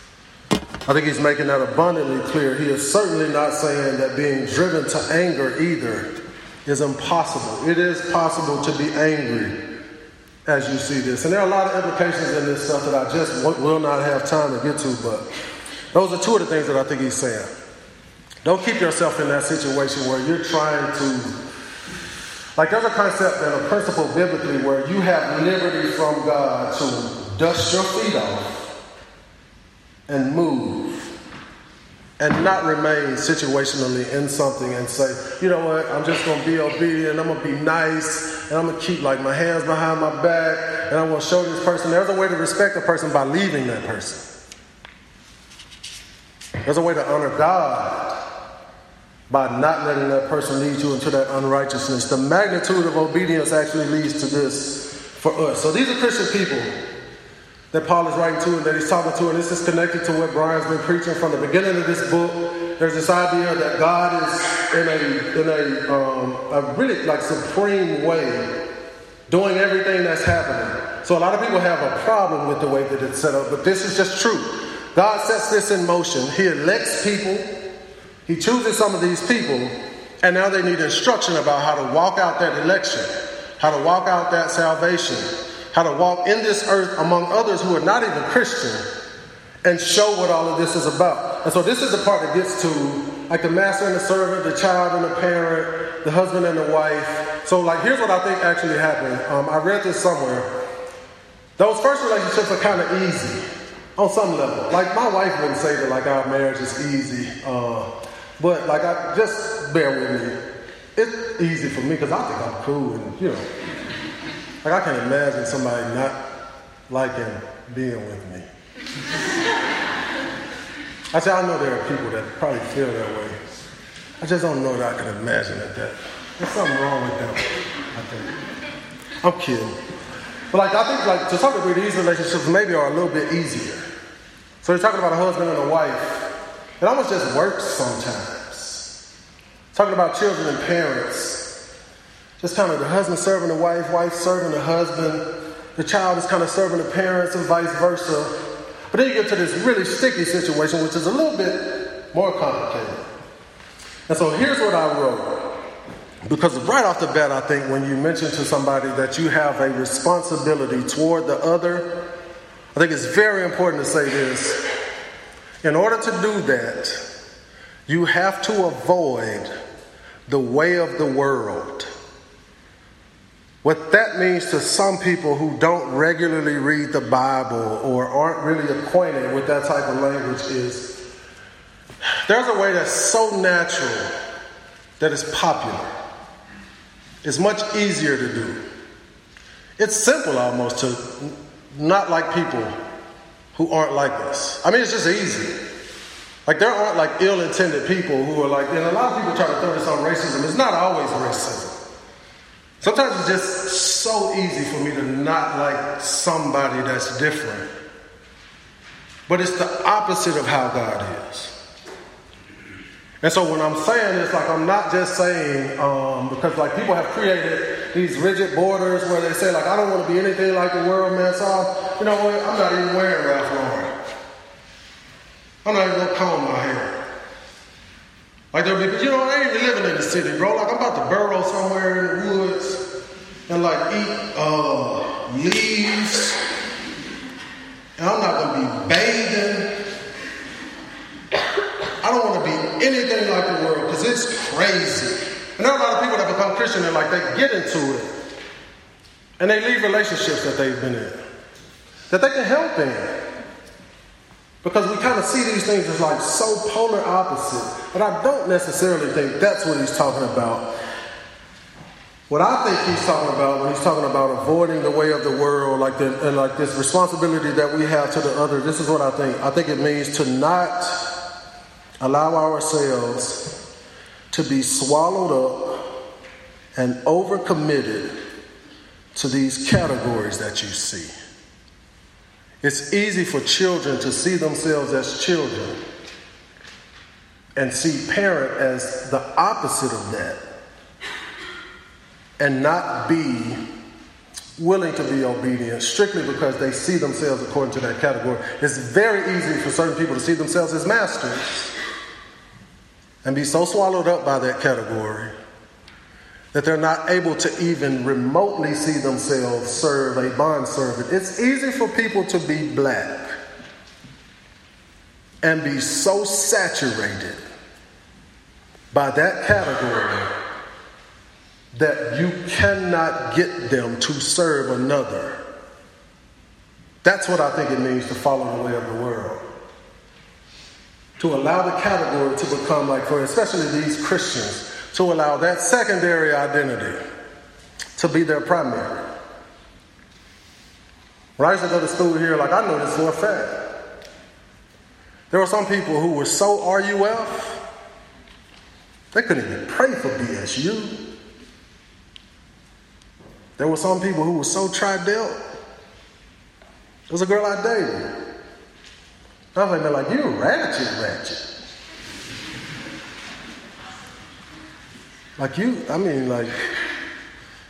I 0.51 0.93
think 0.93 1.05
he's 1.05 1.19
making 1.19 1.47
that 1.47 1.61
abundantly 1.61 2.19
clear. 2.31 2.55
He 2.55 2.65
is 2.65 2.91
certainly 2.91 3.29
not 3.29 3.53
saying 3.53 3.97
that 3.97 4.17
being 4.17 4.45
driven 4.45 4.89
to 4.89 4.97
anger 5.13 5.59
either 5.61 6.21
is 6.65 6.81
impossible. 6.81 7.69
It 7.69 7.77
is 7.77 8.11
possible 8.11 8.61
to 8.63 8.77
be 8.77 8.91
angry 8.93 9.64
as 10.47 10.71
you 10.71 10.77
see 10.77 10.99
this. 10.99 11.25
And 11.25 11.33
there 11.33 11.41
are 11.41 11.47
a 11.47 11.49
lot 11.49 11.71
of 11.71 11.83
implications 11.83 12.29
in 12.37 12.45
this 12.45 12.67
stuff 12.67 12.85
that 12.85 12.93
I 12.93 13.11
just 13.11 13.43
will 13.43 13.79
not 13.79 14.03
have 14.03 14.25
time 14.25 14.57
to 14.57 14.63
get 14.63 14.77
to, 14.79 14.95
but 15.01 15.31
those 15.93 16.13
are 16.13 16.21
two 16.21 16.35
of 16.35 16.41
the 16.41 16.45
things 16.45 16.67
that 16.67 16.75
I 16.75 16.83
think 16.83 17.01
he's 17.01 17.15
saying. 17.15 17.47
Don't 18.43 18.63
keep 18.63 18.79
yourself 18.79 19.19
in 19.19 19.27
that 19.29 19.43
situation 19.43 20.07
where 20.07 20.19
you're 20.27 20.43
trying 20.43 20.93
to, 20.97 21.33
like, 22.57 22.69
there's 22.69 22.85
a 22.85 22.89
concept 22.89 23.37
and 23.41 23.65
a 23.65 23.67
principle 23.67 24.07
biblically 24.13 24.57
where 24.63 24.87
you 24.87 25.01
have 25.01 25.41
liberty 25.41 25.89
from 25.91 26.13
God 26.25 26.77
to 26.77 27.37
dust 27.39 27.73
your 27.73 27.83
feet 27.83 28.15
off 28.15 28.61
and 30.07 30.35
move 30.35 30.84
and 32.19 32.43
not 32.45 32.63
remain 32.63 33.15
situationally 33.15 34.12
in 34.13 34.29
something 34.29 34.74
and 34.74 34.88
say, 34.88 35.38
you 35.41 35.50
know 35.50 35.65
what, 35.65 35.86
I'm 35.88 36.05
just 36.05 36.24
going 36.25 36.39
to 36.39 36.46
be 36.46 36.59
obedient, 36.59 37.20
I'm 37.20 37.27
going 37.27 37.42
to 37.42 37.46
be 37.46 37.59
nice, 37.59 38.50
and 38.50 38.57
I'm 38.57 38.68
going 38.68 38.79
to 38.79 38.85
keep 38.85 39.01
like 39.01 39.20
my 39.22 39.33
hands 39.33 39.66
behind 39.66 40.00
my 40.00 40.22
back, 40.24 40.57
and 40.92 41.00
I'm 41.00 41.09
going 41.09 41.20
to 41.20 41.27
show 41.27 41.44
this 41.44 41.63
person. 41.66 41.92
There's 41.92 42.09
a 42.09 42.16
way 42.16 42.29
to 42.29 42.35
respect 42.35 42.77
a 42.77 42.81
person 42.81 43.11
by 43.11 43.25
leaving 43.25 43.68
that 43.68 43.83
person. 43.85 44.31
There's 46.63 46.77
a 46.77 46.81
way 46.81 46.94
to 46.94 47.05
honor 47.11 47.37
God 47.37 48.13
by 49.29 49.59
not 49.59 49.85
letting 49.85 50.07
that 50.07 50.29
person 50.29 50.61
lead 50.61 50.81
you 50.81 50.94
into 50.94 51.09
that 51.09 51.37
unrighteousness. 51.37 52.09
The 52.09 52.18
magnitude 52.18 52.85
of 52.85 52.96
obedience 52.96 53.51
actually 53.51 53.87
leads 53.87 54.22
to 54.22 54.27
this 54.27 54.94
for 55.20 55.33
us. 55.50 55.61
So 55.61 55.72
these 55.72 55.89
are 55.89 55.96
Christian 55.96 56.27
people 56.39 56.95
that 57.75 57.85
Paul 57.85 58.07
is 58.07 58.16
writing 58.16 58.40
to 58.40 58.55
and 58.55 58.66
that 58.66 58.75
he's 58.75 58.90
talking 58.90 59.11
to, 59.18 59.29
and 59.29 59.38
this 59.38 59.51
is 59.51 59.66
connected 59.66 60.05
to 60.05 60.18
what 60.18 60.31
Brian's 60.31 60.66
been 60.66 60.79
preaching 60.79 61.14
from 61.14 61.33
the 61.33 61.46
beginning 61.46 61.75
of 61.75 61.85
this 61.85 62.09
book. 62.09 62.31
There's 62.79 62.94
this 62.94 63.09
idea 63.09 63.53
that 63.53 63.79
God 63.79 64.24
is 64.24 64.74
in 64.74 64.88
a 64.88 65.42
in 65.42 65.50
a, 65.50 65.94
um, 65.94 66.31
a 66.53 66.74
really 66.77 67.03
like 67.03 67.20
supreme 67.20 68.03
way 68.03 68.70
doing 69.29 69.57
everything 69.57 70.05
that's 70.05 70.24
happening. 70.24 71.03
So 71.03 71.18
a 71.18 71.20
lot 71.20 71.33
of 71.33 71.42
people 71.42 71.59
have 71.59 71.79
a 71.81 72.00
problem 72.05 72.48
with 72.48 72.61
the 72.61 72.68
way 72.70 72.83
that 72.88 73.03
it's 73.03 73.20
set 73.20 73.35
up, 73.35 73.50
but 73.50 73.66
this 73.66 73.83
is 73.83 73.98
just 73.98 74.22
true. 74.22 74.42
God 74.96 75.20
sets 75.27 75.51
this 75.51 75.70
in 75.70 75.85
motion. 75.85 76.25
He 76.31 76.48
elects 76.48 77.03
people. 77.03 77.38
He 78.25 78.38
chooses 78.38 78.77
some 78.77 78.96
of 78.96 79.01
these 79.01 79.20
people, 79.27 79.70
and 80.24 80.33
now 80.33 80.48
they 80.48 80.61
need 80.61 80.79
instruction 80.79 81.35
about 81.35 81.61
how 81.61 81.75
to 81.75 81.94
walk 81.94 82.20
out 82.20 82.40
that 82.40 82.57
election, 82.64 83.03
how 83.59 83.77
to 83.77 83.83
walk 83.83 84.07
out 84.07 84.31
that 84.31 84.50
salvation 84.50 85.18
how 85.75 85.83
to 85.83 85.92
walk 85.92 86.25
in 86.25 86.42
this 86.42 86.66
earth 86.70 86.98
among 87.00 87.25
others 87.33 87.61
who 87.61 87.75
are 87.75 87.81
not 87.81 88.01
even 88.01 88.24
Christian 88.29 88.72
and 89.66 89.77
show 89.77 90.09
what 90.18 90.29
all 90.29 90.48
of 90.48 90.57
this 90.57 90.74
is 90.74 90.85
about. 90.96 91.44
And 91.44 91.51
so 91.51 91.61
this 91.61 91.81
is 91.81 91.92
the 91.92 91.98
part 92.05 92.22
that 92.22 92.33
gets 92.33 92.61
to 92.61 92.70
like 93.29 93.42
the 93.42 93.51
master 93.51 93.85
and 93.85 93.94
the 93.94 94.00
servant, 94.00 94.46
the 94.46 94.57
child 94.57 94.94
and 94.94 95.11
the 95.11 95.20
parent, 95.20 96.05
the 96.05 96.11
husband 96.11 96.46
and 96.46 96.57
the 96.57 96.72
wife. 96.72 97.44
So 97.46 97.59
like 97.59 97.81
here's 97.81 98.00
what 98.00 98.09
I 98.09 98.24
think 98.24 98.42
actually 98.46 98.77
happened. 98.77 99.22
Um, 99.25 99.50
I 99.50 99.57
read 99.57 99.83
this 99.83 100.00
somewhere. 100.00 100.66
Those 101.57 101.77
first 101.81 102.01
relationships 102.03 102.51
are 102.51 102.59
kind 102.59 102.79
of 102.79 103.03
easy 103.03 103.44
on 103.98 104.09
some 104.09 104.38
level. 104.38 104.72
Like 104.72 104.96
my 104.96 105.09
wife 105.09 105.38
wouldn't 105.42 105.59
say 105.59 105.75
that 105.75 105.90
like 105.90 106.07
our 106.07 106.25
marriage 106.27 106.61
is 106.61 106.96
easy, 106.96 107.42
uh, 107.46 107.92
but 108.40 108.66
like 108.68 108.85
I 108.85 109.14
just 109.18 109.74
bear 109.74 110.00
with 110.00 110.24
me. 110.24 111.03
It's 111.03 111.42
easy 111.42 111.68
for 111.68 111.81
me 111.81 111.98
because 111.98 112.14
I 112.14 112.29
think 112.29 112.40
I'm 112.40 112.64
cool 112.64 112.94
and 112.94 113.22
you 113.22 113.27
know 113.27 113.38
like 114.65 114.73
I 114.73 114.83
can 114.83 115.05
imagine 115.05 115.45
somebody 115.45 115.93
not 115.93 116.25
liking 116.89 117.31
being 117.75 118.03
with 118.03 118.25
me. 118.33 118.41
I 121.13 121.19
say 121.19 121.31
I 121.31 121.43
know 121.43 121.59
there 121.59 121.79
are 121.79 121.87
people 121.87 122.09
that 122.09 122.25
probably 122.39 122.59
feel 122.73 122.91
that 122.91 123.17
way. 123.17 123.29
I 124.23 124.25
just 124.25 124.41
don't 124.41 124.63
know 124.63 124.75
that 124.75 124.95
I 124.95 124.97
can 124.97 125.15
imagine 125.17 125.59
that. 125.59 125.75
There's 125.75 126.49
something 126.49 126.77
wrong 126.81 127.03
with 127.03 127.19
them, 127.19 127.29
I 127.29 128.01
think. 128.09 129.23
I'm 129.23 129.39
kidding. 129.39 129.71
But 130.51 130.57
like 130.57 130.73
I 130.73 130.83
think 130.83 131.05
like 131.05 131.29
to 131.29 131.37
some 131.37 131.53
degree 131.53 131.83
these 131.83 131.95
relationships 131.95 132.47
maybe 132.47 132.73
are 132.73 132.87
a 132.87 132.93
little 132.93 133.09
bit 133.09 133.33
easier. 133.33 133.79
So 134.63 134.73
you're 134.73 134.81
talking 134.81 134.97
about 134.97 135.13
a 135.13 135.17
husband 135.17 135.47
and 135.47 135.59
a 135.59 135.69
wife. 135.69 136.81
It 136.81 136.85
almost 136.85 137.11
just 137.11 137.37
works 137.37 137.63
sometimes. 137.63 139.15
Talking 139.75 139.93
about 139.93 140.17
children 140.17 140.47
and 140.47 140.59
parents. 140.65 141.45
Just 142.41 142.55
kind 142.55 142.71
of 142.71 142.79
the 142.79 142.87
husband 142.87 143.17
serving 143.17 143.50
the 143.50 143.55
wife, 143.55 143.91
wife 143.91 144.13
serving 144.13 144.51
the 144.51 144.61
husband. 144.61 145.43
The 145.77 145.83
child 145.83 146.17
is 146.17 146.25
kind 146.27 146.43
of 146.43 146.50
serving 146.50 146.77
the 146.77 146.91
parents 146.91 147.35
and 147.35 147.45
vice 147.45 147.71
versa. 147.79 148.41
But 148.91 148.98
then 149.00 149.07
you 149.09 149.13
get 149.13 149.29
to 149.29 149.35
this 149.35 149.53
really 149.65 149.85
sticky 149.85 150.25
situation, 150.25 150.83
which 150.83 150.95
is 150.95 151.05
a 151.05 151.11
little 151.11 151.37
bit 151.37 152.15
more 152.15 152.31
complicated. 152.33 153.05
And 154.07 154.17
so 154.17 154.29
here's 154.37 154.59
what 154.59 154.74
I 154.74 155.00
wrote. 155.00 155.53
Because 156.29 156.57
right 156.61 156.85
off 156.85 157.00
the 157.00 157.07
bat, 157.07 157.31
I 157.31 157.41
think 157.41 157.69
when 157.69 157.87
you 157.87 157.95
mention 157.95 158.29
to 158.29 158.45
somebody 158.45 158.87
that 158.89 159.17
you 159.19 159.29
have 159.29 159.59
a 159.59 159.69
responsibility 159.71 160.87
toward 160.87 161.27
the 161.27 161.37
other, 161.37 162.07
I 162.75 162.79
think 162.79 162.91
it's 162.91 163.05
very 163.05 163.43
important 163.43 163.83
to 163.83 163.89
say 163.89 164.05
this. 164.05 164.65
In 165.63 165.75
order 165.75 166.01
to 166.01 166.11
do 166.21 166.41
that, 166.41 166.91
you 167.87 168.05
have 168.05 168.41
to 168.43 168.65
avoid 168.65 169.50
the 170.27 170.39
way 170.39 170.77
of 170.77 170.98
the 170.98 171.05
world. 171.05 171.87
What 173.65 173.91
that 173.93 174.19
means 174.19 174.51
to 174.51 174.59
some 174.59 174.99
people 174.99 175.35
who 175.35 175.57
don't 175.57 175.95
regularly 175.95 176.53
read 176.53 176.93
the 176.93 177.01
Bible 177.01 177.79
or 177.83 178.07
aren't 178.07 178.45
really 178.45 178.79
acquainted 178.79 179.33
with 179.33 179.47
that 179.47 179.65
type 179.65 179.85
of 179.85 180.01
language 180.03 180.39
is 180.51 181.03
there's 182.27 182.47
a 182.47 182.59
way 182.59 182.73
that's 182.73 182.91
so 182.91 183.41
natural 183.41 184.11
that 184.99 185.11
it's 185.11 185.27
popular. 185.33 185.83
It's 187.23 187.39
much 187.39 187.59
easier 187.75 188.15
to 188.15 188.33
do. 188.35 188.61
It's 189.79 189.95
simple 189.95 190.37
almost 190.37 190.77
to 190.81 190.95
not 191.79 192.11
like 192.11 192.35
people 192.35 192.71
who 193.55 193.71
aren't 193.71 193.93
like 193.93 194.11
us. 194.11 194.63
I 194.63 194.69
mean, 194.69 194.81
it's 194.81 194.91
just 194.91 195.07
easy. 195.07 195.65
Like, 196.45 196.59
there 196.59 196.69
aren't 196.69 196.97
like 196.97 197.19
ill 197.19 197.41
intended 197.41 197.87
people 197.87 198.25
who 198.25 198.43
are 198.43 198.47
like, 198.47 198.69
and 198.69 198.77
a 198.77 198.91
lot 198.91 199.13
of 199.13 199.23
people 199.23 199.35
try 199.35 199.47
to 199.47 199.59
throw 199.59 199.73
this 199.73 199.87
on 199.87 200.05
racism. 200.05 200.47
It's 200.47 200.55
not 200.55 200.75
always 200.75 201.09
racism. 201.09 201.75
Sometimes 202.85 203.15
it's 203.17 203.27
just 203.29 204.03
so 204.03 204.31
easy 204.35 204.63
for 204.63 204.83
me 204.83 204.91
to 204.91 205.01
not 205.01 205.57
like 205.57 206.00
somebody 206.00 206.83
that's 206.83 207.17
different. 207.17 207.67
But 209.27 209.41
it's 209.41 209.57
the 209.57 209.87
opposite 209.87 210.37
of 210.37 210.45
how 210.45 210.67
God 210.67 211.01
is. 211.31 211.51
And 213.24 213.33
so 213.33 213.51
when 213.51 213.59
I'm 213.59 213.75
saying 213.75 214.17
this, 214.17 214.31
like 214.31 214.48
I'm 214.48 214.67
not 214.67 214.91
just 214.91 215.17
saying 215.17 215.79
um, 215.79 216.29
because 216.29 216.55
like 216.59 216.75
people 216.75 216.93
have 216.93 217.07
created 217.07 217.91
these 217.95 218.19
rigid 218.19 218.53
borders 218.53 219.01
where 219.09 219.19
they 219.19 219.33
say 219.33 219.51
like 219.51 219.65
I 219.65 219.75
don't 219.77 219.89
want 219.89 220.05
to 220.05 220.13
be 220.13 220.19
anything 220.19 220.53
like 220.53 220.71
the 220.71 220.87
world, 220.87 221.13
man. 221.13 221.33
So 221.33 221.43
I'm, 221.43 221.98
you 221.98 222.05
know 222.05 222.24
what? 222.24 222.35
I'm 222.35 222.59
not 222.59 222.71
even 222.71 222.95
wearing 222.95 223.25
Ralph 223.25 223.51
Lauren. 223.51 224.00
I'm 225.65 225.74
not 225.74 225.87
even 225.87 226.05
gonna 226.05 226.15
comb 226.17 226.43
my 226.43 226.59
hair. 226.59 226.84
Like 228.55 228.63
there'll 228.63 228.79
be, 228.79 229.03
you 229.03 229.11
know, 229.11 229.22
I 229.22 229.41
ain't 229.44 229.53
living 229.53 229.83
in 229.83 229.98
the 229.98 230.01
city, 230.01 230.37
bro. 230.37 230.55
Like 230.55 230.70
I'm 230.70 230.77
about 230.77 230.96
to 230.96 231.09
burrow 231.13 231.41
somewhere 231.41 232.22
in 232.22 232.25
the 232.25 232.37
woods 232.37 233.03
and 233.50 233.61
like 233.61 233.94
eat 233.94 234.33
uh, 234.37 235.33
leaves. 235.33 236.33
And 237.98 238.07
I'm 238.07 238.22
not 238.22 238.39
gonna 238.39 238.61
be 238.61 238.96
bathing. 238.96 239.85
I 241.33 242.11
don't 242.11 242.29
want 242.29 242.46
to 242.46 242.50
be 242.50 242.85
anything 242.85 243.29
like 243.29 243.46
the 243.46 243.65
world 243.65 243.91
because 243.91 244.07
it's 244.07 244.50
crazy. 244.53 245.35
And 245.57 245.65
there 245.65 245.74
are 245.74 245.77
a 245.77 245.83
lot 245.83 245.94
of 245.96 246.03
people 246.03 246.15
that 246.15 246.33
become 246.33 246.55
Christian 246.55 246.85
and 246.85 246.94
like 246.94 247.11
they 247.11 247.20
get 247.35 247.51
into 247.51 247.98
it 247.98 248.05
and 249.41 249.51
they 249.51 249.68
leave 249.68 249.83
relationships 249.83 250.46
that 250.46 250.55
they've 250.57 250.79
been 250.79 250.96
in 250.96 251.11
that 252.09 252.22
they 252.22 252.29
can 252.29 252.46
help 252.46 252.79
in. 252.79 253.25
Because 254.65 254.89
we 254.89 254.97
kind 254.97 255.19
of 255.19 255.25
see 255.25 255.43
these 255.43 255.63
things 255.63 255.85
as 255.85 256.01
like 256.01 256.19
so 256.19 256.69
polar 256.71 256.99
opposite. 257.05 257.93
But 257.93 258.01
I 258.01 258.23
don't 258.23 258.49
necessarily 258.49 259.13
think 259.13 259.39
that's 259.39 259.63
what 259.63 259.77
he's 259.77 259.95
talking 259.95 260.27
about. 260.27 260.75
What 262.29 262.41
I 262.41 262.63
think 262.63 262.97
he's 262.97 263.05
talking 263.05 263.35
about 263.35 263.61
when 263.61 263.71
he's 263.71 263.83
talking 263.83 264.09
about 264.09 264.41
avoiding 264.41 264.81
the 264.81 264.89
way 264.89 265.11
of 265.11 265.23
the 265.23 265.29
world, 265.29 265.79
like 265.79 265.99
the, 265.99 266.27
and 266.27 266.35
like 266.35 266.57
this 266.57 266.75
responsibility 266.79 267.51
that 267.51 267.77
we 267.77 267.85
have 267.85 268.11
to 268.15 268.19
the 268.19 268.41
other, 268.41 268.59
this 268.59 268.79
is 268.79 268.89
what 268.89 269.01
I 269.01 269.11
think. 269.11 269.39
I 269.43 269.51
think 269.51 269.69
it 269.69 269.77
means 269.77 270.17
to 270.17 270.25
not 270.25 270.83
allow 272.01 272.33
ourselves 272.33 273.79
to 274.31 274.41
be 274.41 274.63
swallowed 274.63 275.31
up 275.31 275.85
and 276.75 276.95
overcommitted 277.05 278.19
to 279.13 279.27
these 279.27 279.69
categories 279.69 280.39
that 280.39 280.63
you 280.63 280.69
see. 280.69 281.25
It's 282.65 282.93
easy 282.93 283.23
for 283.23 283.41
children 283.41 283.99
to 283.99 284.11
see 284.11 284.37
themselves 284.37 284.91
as 284.91 285.23
children 285.23 285.75
and 287.55 287.71
see 287.71 288.11
parent 288.11 288.59
as 288.59 289.11
the 289.11 289.21
opposite 289.39 289.93
of 289.93 290.11
that 290.13 290.35
and 292.39 292.63
not 292.63 293.07
be 293.07 293.55
willing 294.57 294.95
to 294.95 295.03
be 295.03 295.23
obedient 295.23 295.83
strictly 295.83 296.25
because 296.25 296.57
they 296.57 296.71
see 296.71 296.97
themselves 296.97 297.43
according 297.43 297.75
to 297.75 297.81
that 297.81 298.01
category. 298.01 298.43
It's 298.63 298.79
very 298.79 299.37
easy 299.37 299.61
for 299.61 299.69
certain 299.69 299.95
people 299.95 300.15
to 300.15 300.19
see 300.19 300.33
themselves 300.33 300.73
as 300.73 300.87
masters 300.87 301.71
and 303.25 303.35
be 303.35 303.43
so 303.43 303.65
swallowed 303.65 304.07
up 304.07 304.25
by 304.25 304.39
that 304.39 304.59
category 304.59 305.29
that 306.55 306.63
they're 306.63 306.77
not 306.77 307.09
able 307.09 307.35
to 307.35 307.51
even 307.61 308.05
remotely 308.05 308.74
see 308.74 308.98
themselves 309.01 309.70
serve 309.70 310.15
a 310.15 310.29
bond 310.37 310.65
servant. 310.65 311.11
It's 311.11 311.37
easy 311.37 311.70
for 311.70 311.85
people 311.89 312.24
to 312.27 312.39
be 312.39 312.74
black 312.74 313.29
and 315.44 315.61
be 315.65 315.81
so 315.81 316.24
saturated 316.24 317.35
by 318.94 319.11
that 319.11 319.46
category 319.48 320.33
that 321.77 322.22
you 322.22 322.31
cannot 322.48 323.35
get 323.35 323.70
them 323.70 324.00
to 324.00 324.13
serve 324.13 324.79
another. 324.79 325.37
That's 327.03 327.27
what 327.27 327.41
I 327.41 327.51
think 327.51 327.70
it 327.72 327.81
means 327.81 328.07
to 328.07 328.15
follow 328.15 328.55
the 328.55 328.63
way 328.63 328.74
of 328.74 328.87
the 328.87 329.03
world 329.03 329.41
to 331.20 331.33
allow 331.33 331.63
the 331.63 331.81
category 331.81 332.37
to 332.37 332.46
become 332.55 332.87
like 332.87 333.03
for 333.07 333.24
especially 333.25 333.81
these 333.81 334.05
Christians, 334.05 334.72
to 334.96 335.03
allow 335.12 335.38
that 335.38 335.60
secondary 335.60 336.34
identity 336.34 337.05
to 337.98 338.08
be 338.08 338.24
their 338.24 338.42
primary. 338.42 339.03
When 341.36 341.50
I 341.50 341.51
used 341.51 341.64
to 341.64 341.70
go 341.70 341.81
to 341.81 341.88
school 341.88 342.18
here, 342.18 342.38
like 342.38 342.53
I 342.53 342.66
know 342.66 342.79
this 342.79 342.96
for 342.96 343.10
a 343.10 343.12
fact. 343.12 344.10
There 345.31 345.40
were 345.42 345.48
some 345.48 345.66
people 345.66 346.00
who 346.00 346.14
were 346.14 346.25
so 346.25 346.74
RUF, 346.74 347.51
they 349.12 349.22
couldn't 349.22 349.46
even 349.46 349.68
pray 349.68 349.94
for 349.96 350.10
BSU. 350.10 351.18
There 353.58 353.68
were 353.68 353.77
some 353.77 354.00
people 354.01 354.24
who 354.24 354.38
were 354.38 354.44
so 354.44 354.70
tri-delt. 354.70 355.31
There 355.31 357.12
was 357.12 357.22
a 357.22 357.25
girl 357.25 357.46
I 357.46 357.62
dated. 357.62 358.12
I 359.55 359.64
was 359.64 359.72
like, 359.72 359.81
they're 359.84 359.92
like, 359.92 360.10
you're 360.10 360.29
ratchet, 360.31 361.01
ratchet. 361.01 361.54
Like 365.37 365.57
you, 365.57 365.77
I 365.89 365.98
mean, 365.98 366.29
like, 366.29 366.48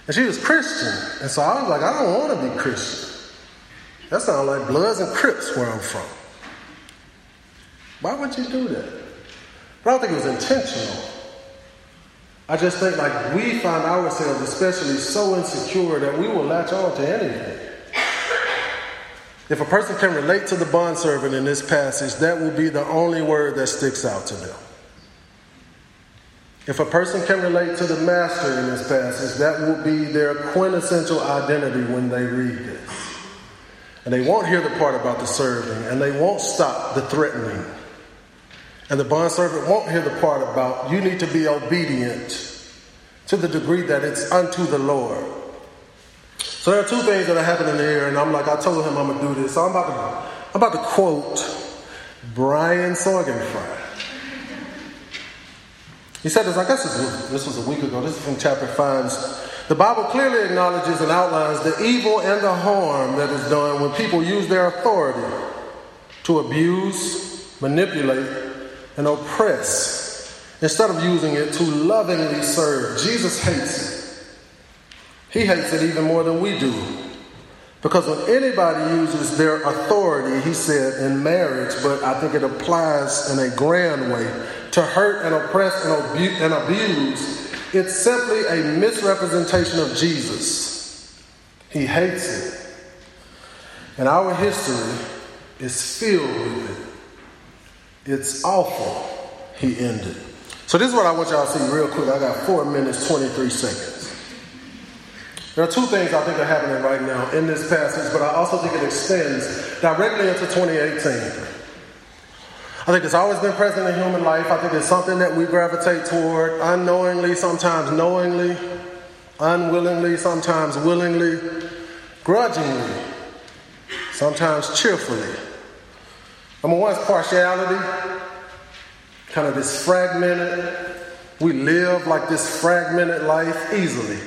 and 0.08 0.16
she 0.16 0.22
was 0.24 0.44
Christian. 0.44 0.94
And 1.22 1.32
so 1.32 1.42
I 1.42 1.62
was 1.62 1.70
like, 1.70 1.82
I 1.82 2.04
don't 2.04 2.20
want 2.20 2.40
to 2.40 2.50
be 2.50 2.58
Christian. 2.58 3.10
That 4.10 4.22
sounds 4.22 4.48
like 4.48 4.68
Bloods 4.68 5.00
and 5.00 5.12
Crips 5.16 5.56
where 5.58 5.70
I'm 5.70 5.80
from. 5.80 6.06
Why 8.02 8.14
would 8.14 8.38
you 8.38 8.46
do 8.46 8.68
that? 8.68 9.04
But 9.84 9.90
I 9.90 9.94
don't 9.94 10.00
think 10.02 10.12
it 10.12 10.16
was 10.16 10.26
intentional. 10.26 11.04
I 12.48 12.58
just 12.58 12.78
think 12.78 12.98
like 12.98 13.34
we 13.34 13.58
find 13.60 13.84
ourselves 13.84 14.42
especially 14.42 14.98
so 14.98 15.36
insecure 15.36 16.00
that 16.00 16.20
we 16.20 16.28
will 16.28 16.44
latch 16.44 16.72
on 16.72 16.96
to 16.98 17.08
anything. 17.08 17.60
If 19.50 19.62
a 19.62 19.66
person 19.66 19.96
can 19.98 20.14
relate 20.14 20.48
to 20.48 20.56
the 20.56 20.66
bondservant 20.66 21.34
in 21.34 21.46
this 21.46 21.68
passage, 21.68 22.16
that 22.16 22.40
will 22.40 22.56
be 22.56 22.70
the 22.70 22.86
only 22.86 23.22
word 23.22 23.56
that 23.56 23.68
sticks 23.68 24.06
out 24.06 24.28
to 24.28 24.36
them. 24.36 24.56
If 26.68 26.80
a 26.80 26.86
person 26.86 27.26
can 27.28 27.42
relate 27.42 27.78
to 27.78 27.84
the 27.86 28.02
master 28.02 28.60
in 28.60 28.66
this 28.68 28.88
passage, 28.88 29.38
that 29.38 29.60
will 29.62 29.84
be 29.84 30.06
their 30.06 30.34
quintessential 30.52 31.22
identity 31.22 31.82
when 31.94 32.10
they 32.10 32.24
read 32.24 32.58
this. 32.58 32.90
And 34.04 34.14
they 34.14 34.22
won't 34.22 34.48
hear 34.48 34.62
the 34.62 34.72
part 34.78 34.96
about 34.96 35.20
the 35.20 35.26
serving, 35.26 35.92
and 35.92 36.02
they 36.02 36.12
won't 36.20 36.42
stop 36.42 36.96
the 36.96 37.02
threatening. 37.04 37.64
And 38.90 39.00
the 39.00 39.04
bondservant 39.04 39.68
won't 39.68 39.90
hear 39.90 40.02
the 40.02 40.20
part 40.22 40.42
about 40.42 40.92
you 40.92 41.02
need 41.02 41.20
to 41.20 41.28
be 41.28 41.48
obedient 41.48 42.52
to 43.28 43.38
the 43.38 43.48
degree 43.48 43.82
that 43.84 44.04
it's 44.04 44.32
unto 44.32 44.66
the 44.66 44.78
Lord. 44.78 45.24
So 46.38 46.72
there 46.72 46.80
are 46.84 46.88
two 46.88 47.02
things 47.02 47.28
that 47.28 47.38
are 47.38 47.44
happening 47.44 47.76
here, 47.78 48.08
and 48.08 48.18
I'm 48.18 48.32
like, 48.32 48.48
I 48.48 48.60
told 48.60 48.86
him 48.86 48.98
I'm 48.98 49.08
gonna 49.08 49.36
do 49.36 49.42
this. 49.42 49.54
So 49.54 49.66
I'm 49.66 49.72
about 49.72 49.88
to, 49.88 50.50
I'm 50.50 50.64
about 50.64 50.74
to 50.74 50.90
quote 50.90 51.44
Brian 52.34 52.94
Sorgenfrei. 52.94 53.85
He 56.26 56.30
said 56.30 56.48
this, 56.48 56.58
I 56.58 56.68
guess 56.68 56.84
this 57.30 57.46
was, 57.46 57.64
a 57.64 57.70
week 57.70 57.84
ago. 57.84 58.02
This 58.02 58.18
is 58.18 58.26
from 58.26 58.36
chapter 58.38 58.66
5. 58.66 59.68
The 59.68 59.76
Bible 59.76 60.06
clearly 60.06 60.44
acknowledges 60.46 61.00
and 61.00 61.12
outlines 61.12 61.62
the 61.62 61.86
evil 61.86 62.20
and 62.20 62.44
the 62.44 62.52
harm 62.52 63.16
that 63.18 63.30
is 63.30 63.48
done 63.48 63.80
when 63.80 63.92
people 63.92 64.24
use 64.24 64.48
their 64.48 64.66
authority 64.66 65.22
to 66.24 66.40
abuse, 66.40 67.62
manipulate, 67.62 68.28
and 68.98 69.06
oppress 69.06 70.44
instead 70.64 70.90
of 70.90 71.04
using 71.04 71.36
it 71.36 71.54
to 71.54 71.64
lovingly 71.64 72.42
serve. 72.42 73.00
Jesus 73.04 73.44
hates 73.44 73.92
it. 73.92 74.28
He 75.30 75.46
hates 75.46 75.74
it 75.74 75.84
even 75.84 76.06
more 76.06 76.24
than 76.24 76.42
we 76.42 76.58
do. 76.58 76.74
Because 77.84 78.08
when 78.08 78.36
anybody 78.36 78.96
uses 78.96 79.38
their 79.38 79.62
authority, 79.62 80.42
he 80.42 80.56
said 80.56 81.04
in 81.04 81.22
marriage, 81.22 81.76
but 81.84 82.04
I 82.04 82.20
think 82.20 82.34
it 82.34 82.44
applies 82.44 83.30
in 83.30 83.38
a 83.38 83.56
grand 83.56 84.12
way, 84.12 84.26
to 84.76 84.82
hurt 84.82 85.26
and 85.26 85.34
oppress 85.34 85.86
and, 85.86 86.54
abuse, 86.54 87.50
it's 87.74 87.96
simply 87.96 88.46
a 88.46 88.78
misrepresentation 88.78 89.80
of 89.80 89.96
Jesus. 89.96 91.24
He 91.70 91.86
hates 91.86 92.28
it. 92.28 92.68
And 93.98 94.10
our 94.10 94.36
history 94.36 95.08
is 95.60 95.98
filled 95.98 96.30
with 96.30 96.94
it. 98.06 98.12
It's 98.12 98.44
awful, 98.44 99.32
he 99.56 99.80
ended. 99.80 100.18
So, 100.68 100.78
this 100.78 100.90
is 100.90 100.94
what 100.94 101.06
I 101.06 101.12
want 101.14 101.30
y'all 101.30 101.46
to 101.46 101.58
see 101.58 101.74
real 101.74 101.88
quick. 101.88 102.10
I 102.10 102.20
got 102.20 102.46
four 102.46 102.66
minutes, 102.66 103.08
23 103.08 103.50
seconds. 103.50 104.14
There 105.56 105.64
are 105.64 105.72
two 105.72 105.86
things 105.86 106.14
I 106.14 106.22
think 106.26 106.38
are 106.38 106.44
happening 106.44 106.84
right 106.84 107.02
now 107.02 107.32
in 107.32 107.48
this 107.48 107.70
passage, 107.70 108.12
but 108.12 108.22
I 108.22 108.34
also 108.34 108.58
think 108.58 108.74
it 108.74 108.84
extends 108.84 109.80
directly 109.80 110.28
into 110.28 110.42
2018. 110.54 111.65
I 112.88 112.92
think 112.92 113.04
it's 113.04 113.16
always 113.16 113.40
been 113.40 113.54
present 113.54 113.88
in 113.88 113.96
human 113.96 114.24
life. 114.24 114.52
I 114.52 114.62
think 114.62 114.74
it's 114.74 114.86
something 114.86 115.18
that 115.18 115.36
we 115.36 115.46
gravitate 115.46 116.06
toward 116.06 116.62
unknowingly, 116.62 117.34
sometimes 117.34 117.90
knowingly, 117.90 118.56
unwillingly, 119.40 120.18
sometimes 120.18 120.78
willingly, 120.78 121.40
grudgingly, 122.24 122.94
sometimes 124.12 124.80
cheerfully. 124.80 125.34
Number 126.62 126.78
one 126.78 126.92
is 126.92 127.04
partiality, 127.06 127.84
kind 129.32 129.48
of 129.48 129.56
this 129.56 129.84
fragmented. 129.84 130.88
We 131.40 131.54
live 131.54 132.06
like 132.06 132.30
this 132.30 132.62
fragmented 132.62 133.24
life 133.24 133.74
easily. 133.74 134.20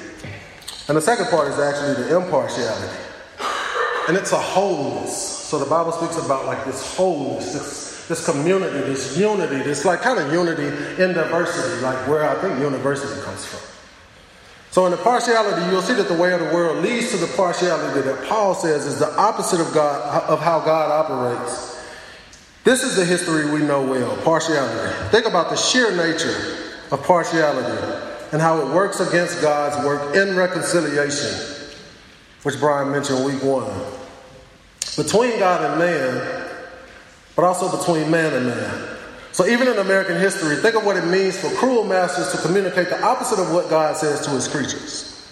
And 0.88 0.96
the 0.96 1.00
second 1.00 1.26
part 1.26 1.46
is 1.46 1.60
actually 1.60 2.02
the 2.02 2.16
impartiality. 2.16 2.92
And 4.08 4.16
it's 4.16 4.32
a 4.32 4.38
wholeness. 4.38 5.16
So 5.16 5.60
the 5.60 5.70
Bible 5.70 5.92
speaks 5.92 6.16
about 6.16 6.46
like 6.46 6.64
this 6.64 6.96
wholeness, 6.96 7.87
this, 8.08 8.24
community, 8.24 8.78
this 8.80 9.16
unity, 9.16 9.62
this 9.62 9.84
like 9.84 10.00
kind 10.00 10.18
of 10.18 10.32
unity 10.32 10.66
in 11.02 11.12
diversity, 11.12 11.82
like 11.82 12.08
where 12.08 12.28
I 12.28 12.40
think 12.40 12.58
university 12.58 13.20
comes 13.22 13.44
from. 13.44 13.60
So 14.70 14.84
in 14.84 14.90
the 14.90 14.98
partiality, 14.98 15.70
you'll 15.70 15.82
see 15.82 15.94
that 15.94 16.08
the 16.08 16.14
way 16.14 16.32
of 16.32 16.40
the 16.40 16.46
world 16.46 16.84
leads 16.84 17.10
to 17.10 17.16
the 17.16 17.26
partiality 17.28 18.00
that 18.02 18.28
Paul 18.28 18.54
says 18.54 18.86
is 18.86 18.98
the 18.98 19.10
opposite 19.18 19.60
of 19.60 19.72
God 19.72 20.28
of 20.28 20.40
how 20.40 20.60
God 20.60 20.90
operates. 20.90 21.76
This 22.64 22.82
is 22.82 22.96
the 22.96 23.04
history 23.04 23.50
we 23.50 23.60
know 23.60 23.82
well, 23.82 24.16
partiality. 24.18 24.94
Think 25.10 25.26
about 25.26 25.48
the 25.48 25.56
sheer 25.56 25.96
nature 25.96 26.76
of 26.90 27.02
partiality 27.02 28.06
and 28.32 28.42
how 28.42 28.60
it 28.60 28.74
works 28.74 29.00
against 29.00 29.40
God's 29.40 29.84
work 29.86 30.14
in 30.14 30.36
reconciliation, 30.36 31.66
which 32.42 32.58
Brian 32.58 32.90
mentioned 32.92 33.24
week 33.24 33.42
one. 33.42 33.70
Between 34.96 35.38
God 35.38 35.64
and 35.64 35.78
man, 35.78 36.37
but 37.38 37.44
also 37.44 37.70
between 37.78 38.10
man 38.10 38.34
and 38.34 38.46
man. 38.46 38.96
So, 39.30 39.46
even 39.46 39.68
in 39.68 39.78
American 39.78 40.16
history, 40.16 40.56
think 40.56 40.74
of 40.74 40.84
what 40.84 40.96
it 40.96 41.04
means 41.04 41.38
for 41.38 41.48
cruel 41.54 41.84
masters 41.84 42.32
to 42.32 42.38
communicate 42.44 42.88
the 42.88 43.00
opposite 43.00 43.38
of 43.40 43.52
what 43.52 43.70
God 43.70 43.96
says 43.96 44.26
to 44.26 44.30
his 44.30 44.48
creatures. 44.48 45.24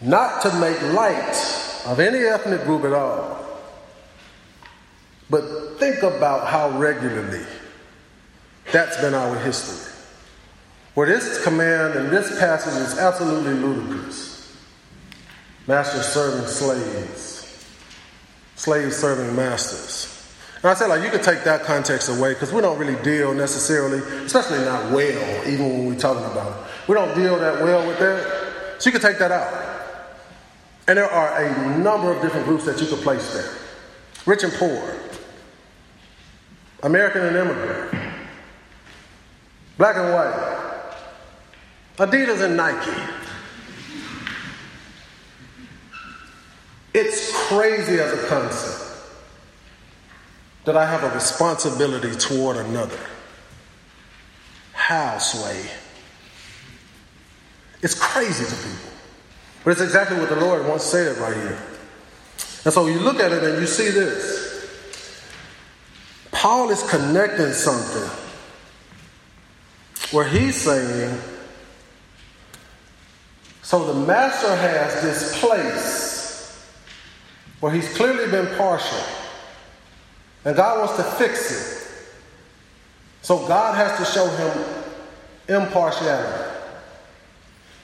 Not 0.00 0.42
to 0.42 0.52
make 0.58 0.82
light 0.92 1.36
of 1.86 2.00
any 2.00 2.18
ethnic 2.24 2.64
group 2.64 2.82
at 2.82 2.92
all. 2.92 3.38
But 5.30 5.78
think 5.78 6.02
about 6.02 6.48
how 6.48 6.76
regularly 6.76 7.46
that's 8.72 9.00
been 9.00 9.14
our 9.14 9.38
history. 9.38 9.92
Where 10.94 11.06
this 11.06 11.44
command 11.44 11.94
and 11.94 12.10
this 12.10 12.36
passage 12.40 12.82
is 12.82 12.98
absolutely 12.98 13.54
ludicrous. 13.54 14.58
Masters 15.68 16.06
serving 16.06 16.48
slaves, 16.48 17.64
slaves 18.56 18.96
serving 18.96 19.36
masters. 19.36 20.13
And 20.64 20.70
I 20.70 20.74
said, 20.76 20.86
like, 20.86 21.02
you 21.02 21.10
could 21.10 21.22
take 21.22 21.44
that 21.44 21.64
context 21.64 22.08
away 22.08 22.32
because 22.32 22.50
we 22.50 22.62
don't 22.62 22.78
really 22.78 23.00
deal 23.02 23.34
necessarily, 23.34 23.98
especially 24.24 24.60
not 24.60 24.90
well, 24.92 25.46
even 25.46 25.68
when 25.68 25.86
we're 25.88 25.98
talking 25.98 26.24
about 26.24 26.52
it. 26.52 26.88
We 26.88 26.94
don't 26.94 27.14
deal 27.14 27.38
that 27.38 27.62
well 27.62 27.86
with 27.86 27.98
that. 27.98 28.80
So 28.80 28.88
you 28.88 28.92
could 28.92 29.02
take 29.02 29.18
that 29.18 29.30
out. 29.30 29.52
And 30.88 30.96
there 30.96 31.10
are 31.10 31.44
a 31.44 31.76
number 31.76 32.10
of 32.10 32.22
different 32.22 32.46
groups 32.46 32.64
that 32.64 32.80
you 32.80 32.86
could 32.86 33.00
place 33.00 33.34
there 33.34 33.50
rich 34.24 34.42
and 34.42 34.54
poor, 34.54 34.96
American 36.82 37.26
and 37.26 37.36
immigrant, 37.36 38.14
black 39.76 39.96
and 39.96 40.14
white, 40.14 40.94
Adidas 41.98 42.40
and 42.40 42.56
Nike. 42.56 42.90
It's 46.94 47.30
crazy 47.48 48.00
as 48.00 48.14
a 48.14 48.26
concept 48.28 48.83
that 50.64 50.76
I 50.76 50.86
have 50.86 51.04
a 51.04 51.14
responsibility 51.14 52.14
toward 52.14 52.56
another. 52.56 52.98
How, 54.72 55.18
Sway? 55.18 55.64
It's 57.82 57.94
crazy 57.94 58.44
to 58.44 58.54
people. 58.54 58.90
But 59.62 59.70
it's 59.72 59.80
exactly 59.80 60.18
what 60.18 60.28
the 60.28 60.36
Lord 60.36 60.66
once 60.66 60.84
said 60.84 61.16
right 61.18 61.34
here. 61.34 61.58
And 62.64 62.72
so 62.72 62.86
you 62.86 62.98
look 62.98 63.20
at 63.20 63.32
it 63.32 63.42
and 63.42 63.60
you 63.60 63.66
see 63.66 63.90
this. 63.90 64.42
Paul 66.30 66.70
is 66.70 66.82
connecting 66.90 67.52
something 67.52 68.10
where 70.10 70.26
he's 70.26 70.56
saying, 70.56 71.18
so 73.62 73.92
the 73.92 74.06
master 74.06 74.54
has 74.54 75.02
this 75.02 75.40
place 75.40 76.68
where 77.60 77.72
he's 77.72 77.94
clearly 77.96 78.30
been 78.30 78.54
partial. 78.56 78.98
And 80.44 80.56
God 80.56 80.78
wants 80.78 80.96
to 80.96 81.02
fix 81.02 81.50
it. 81.50 81.74
So 83.22 83.46
God 83.48 83.74
has 83.76 83.98
to 83.98 84.04
show 84.04 84.28
him 84.28 84.64
impartiality. 85.48 86.50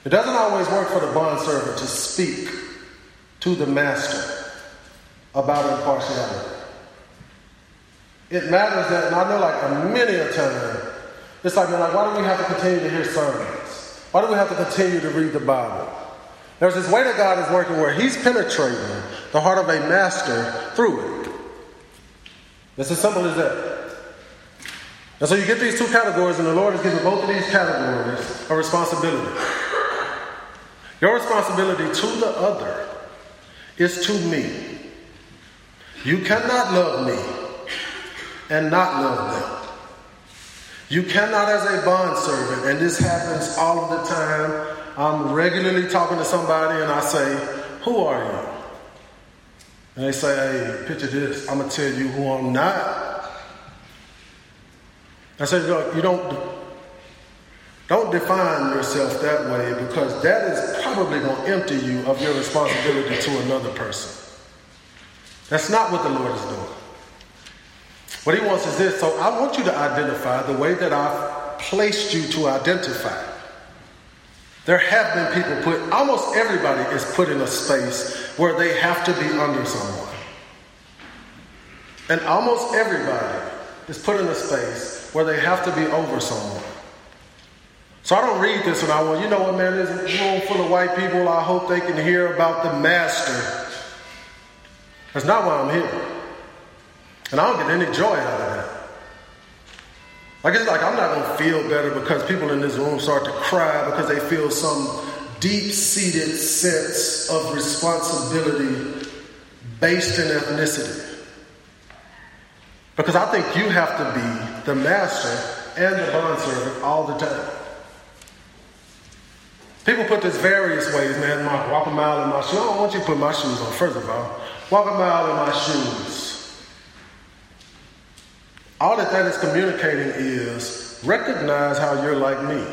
It 0.05 0.09
doesn't 0.09 0.33
always 0.33 0.67
work 0.69 0.89
for 0.89 0.99
the 0.99 1.11
bondservant 1.13 1.77
to 1.77 1.87
speak 1.87 2.49
to 3.41 3.55
the 3.55 3.65
master 3.65 4.51
about 5.33 5.79
impartiality. 5.79 6.49
It 8.29 8.49
matters 8.49 8.87
that, 8.89 9.07
and 9.07 9.15
I 9.15 9.29
know 9.29 9.39
like 9.39 9.63
a 9.63 9.89
many 9.89 10.15
a 10.15 10.31
time, 10.31 10.91
it's 11.43 11.55
like, 11.55 11.69
like, 11.69 11.93
why 11.93 12.13
do 12.13 12.19
we 12.19 12.25
have 12.25 12.37
to 12.37 12.45
continue 12.45 12.79
to 12.79 12.89
hear 12.89 13.03
sermons? 13.03 13.99
Why 14.11 14.21
do 14.21 14.27
we 14.27 14.35
have 14.35 14.49
to 14.49 14.55
continue 14.55 14.99
to 14.99 15.09
read 15.09 15.33
the 15.33 15.39
Bible? 15.39 15.91
There's 16.59 16.75
this 16.75 16.89
way 16.91 17.03
that 17.03 17.17
God 17.17 17.39
is 17.39 17.51
working 17.51 17.77
where 17.77 17.93
He's 17.93 18.21
penetrating 18.21 18.79
the 19.31 19.41
heart 19.41 19.57
of 19.57 19.67
a 19.67 19.79
master 19.89 20.51
through 20.75 21.20
it. 21.20 21.20
It's 22.77 22.91
as 22.91 22.99
simple 22.99 23.25
as 23.25 23.35
that. 23.35 23.81
And 25.19 25.29
so 25.29 25.35
you 25.35 25.45
get 25.45 25.59
these 25.59 25.77
two 25.77 25.87
categories, 25.87 26.39
and 26.39 26.47
the 26.47 26.53
Lord 26.55 26.73
has 26.73 26.81
given 26.81 27.03
both 27.03 27.23
of 27.23 27.29
these 27.29 27.47
categories 27.49 28.49
a 28.49 28.55
responsibility. 28.55 29.39
Your 30.99 31.15
responsibility 31.15 31.93
to 31.93 32.07
the 32.19 32.27
other 32.27 32.87
is 33.77 34.05
to 34.05 34.13
me. 34.29 34.79
You 36.03 36.19
cannot 36.19 36.73
love 36.73 37.07
me 37.07 37.51
and 38.49 38.71
not 38.71 39.01
love 39.01 39.31
them. 39.31 39.61
You 40.89 41.03
cannot, 41.03 41.47
as 41.47 41.63
a 41.65 41.85
bond 41.85 42.17
servant, 42.17 42.65
and 42.65 42.79
this 42.79 42.99
happens 42.99 43.55
all 43.57 43.85
of 43.85 43.89
the 43.91 44.13
time. 44.13 44.77
I'm 44.97 45.33
regularly 45.33 45.87
talking 45.87 46.17
to 46.17 46.25
somebody 46.25 46.81
and 46.81 46.91
I 46.91 46.99
say, 46.99 47.57
Who 47.83 47.97
are 47.97 48.23
you? 48.23 48.50
And 49.95 50.05
they 50.05 50.11
say, 50.11 50.35
hey, 50.35 50.87
picture 50.87 51.07
this. 51.07 51.49
I'm 51.49 51.57
going 51.57 51.69
to 51.69 51.75
tell 51.75 51.93
you 51.93 52.07
who 52.07 52.31
I'm 52.31 52.53
not. 52.53 53.29
I 55.39 55.45
said, 55.45 55.63
look, 55.63 55.95
you 55.95 56.01
don't, 56.01 56.39
don't 57.87 58.11
define 58.11 58.75
yourself 58.75 59.21
that 59.21 59.45
way 59.49 59.85
because 59.85 60.21
that 60.23 60.51
is 60.51 60.83
probably 60.83 61.19
going 61.19 61.35
to 61.35 61.47
empty 61.47 61.75
you 61.75 61.99
of 62.01 62.21
your 62.21 62.33
responsibility 62.35 63.19
to 63.21 63.39
another 63.41 63.71
person. 63.71 64.17
That's 65.49 65.69
not 65.69 65.91
what 65.91 66.03
the 66.03 66.09
Lord 66.09 66.33
is 66.35 66.41
doing. 66.43 66.69
What 68.23 68.37
he 68.37 68.45
wants 68.45 68.67
is 68.67 68.77
this. 68.77 68.99
So 68.99 69.17
I 69.19 69.39
want 69.39 69.57
you 69.57 69.63
to 69.65 69.75
identify 69.75 70.43
the 70.43 70.57
way 70.57 70.75
that 70.75 70.93
I've 70.93 71.59
placed 71.59 72.13
you 72.13 72.27
to 72.27 72.47
identify. 72.47 73.31
There 74.65 74.77
have 74.77 75.15
been 75.15 75.43
people 75.43 75.63
put, 75.63 75.91
almost 75.91 76.35
everybody 76.35 76.81
is 76.95 77.03
put 77.15 77.29
in 77.29 77.41
a 77.41 77.47
space 77.47 78.30
where 78.41 78.57
they 78.57 78.79
have 78.79 79.03
to 79.03 79.13
be 79.13 79.27
under 79.37 79.63
someone. 79.63 80.09
And 82.09 82.19
almost 82.21 82.73
everybody 82.73 83.51
is 83.87 83.99
put 83.99 84.19
in 84.19 84.25
a 84.25 84.33
space 84.33 85.11
where 85.13 85.23
they 85.23 85.39
have 85.39 85.63
to 85.63 85.71
be 85.75 85.85
over 85.85 86.19
someone. 86.19 86.63
So 88.01 88.15
I 88.15 88.21
don't 88.21 88.41
read 88.41 88.65
this 88.65 88.81
and 88.81 88.91
I 88.91 89.03
want, 89.03 89.21
you 89.21 89.29
know 89.29 89.43
what, 89.43 89.55
man, 89.55 89.73
there's 89.73 89.91
a 89.91 90.23
room 90.23 90.41
full 90.47 90.59
of 90.59 90.71
white 90.71 90.95
people. 90.95 91.29
I 91.29 91.43
hope 91.43 91.69
they 91.69 91.81
can 91.81 92.03
hear 92.03 92.33
about 92.33 92.63
the 92.63 92.79
master. 92.79 93.69
That's 95.13 95.27
not 95.27 95.45
why 95.45 95.61
I'm 95.61 95.69
here. 95.71 96.01
And 97.29 97.39
I 97.39 97.45
don't 97.47 97.59
get 97.59 97.69
any 97.69 97.95
joy 97.95 98.15
out 98.15 98.41
of 98.41 98.55
that. 98.55 98.69
Like 100.43 100.55
it's 100.55 100.65
like 100.65 100.81
I'm 100.81 100.97
not 100.97 101.13
gonna 101.13 101.37
feel 101.37 101.61
better 101.69 101.91
because 101.91 102.25
people 102.25 102.49
in 102.49 102.59
this 102.59 102.75
room 102.75 102.99
start 102.99 103.23
to 103.25 103.31
cry 103.33 103.85
because 103.85 104.07
they 104.07 104.19
feel 104.35 104.49
some 104.49 105.10
deep-seated 105.41 106.37
sense 106.37 107.29
of 107.29 107.53
responsibility 107.53 109.09
based 109.81 110.17
in 110.19 110.27
ethnicity. 110.27 111.25
Because 112.95 113.15
I 113.15 113.29
think 113.31 113.57
you 113.57 113.69
have 113.69 113.97
to 113.97 114.05
be 114.13 114.65
the 114.65 114.75
master 114.75 115.73
and 115.75 115.95
the 115.95 116.11
bondservant 116.11 116.83
all 116.83 117.07
the 117.07 117.17
time. 117.17 117.49
People 119.85 120.05
put 120.05 120.21
this 120.21 120.37
various 120.37 120.93
ways, 120.93 121.17
man. 121.17 121.43
Walk 121.71 121.87
a 121.87 121.89
mile 121.89 122.23
in 122.23 122.29
my 122.29 122.41
shoes. 122.41 122.59
I 122.59 122.63
don't 122.65 122.77
want 122.77 122.93
you 122.93 122.99
to 122.99 123.05
put 123.05 123.17
my 123.17 123.33
shoes 123.33 123.59
on, 123.59 123.73
first 123.73 123.97
of 123.97 124.07
all. 124.07 124.39
Walk 124.69 124.85
a 124.85 124.93
mile 124.93 125.31
in 125.31 125.35
my 125.37 125.51
shoes. 125.51 126.61
All 128.79 128.95
that 128.97 129.11
that 129.11 129.25
is 129.25 129.37
communicating 129.39 130.09
is 130.15 131.01
recognize 131.03 131.79
how 131.79 132.01
you're 132.03 132.15
like 132.15 132.43
me. 132.43 132.63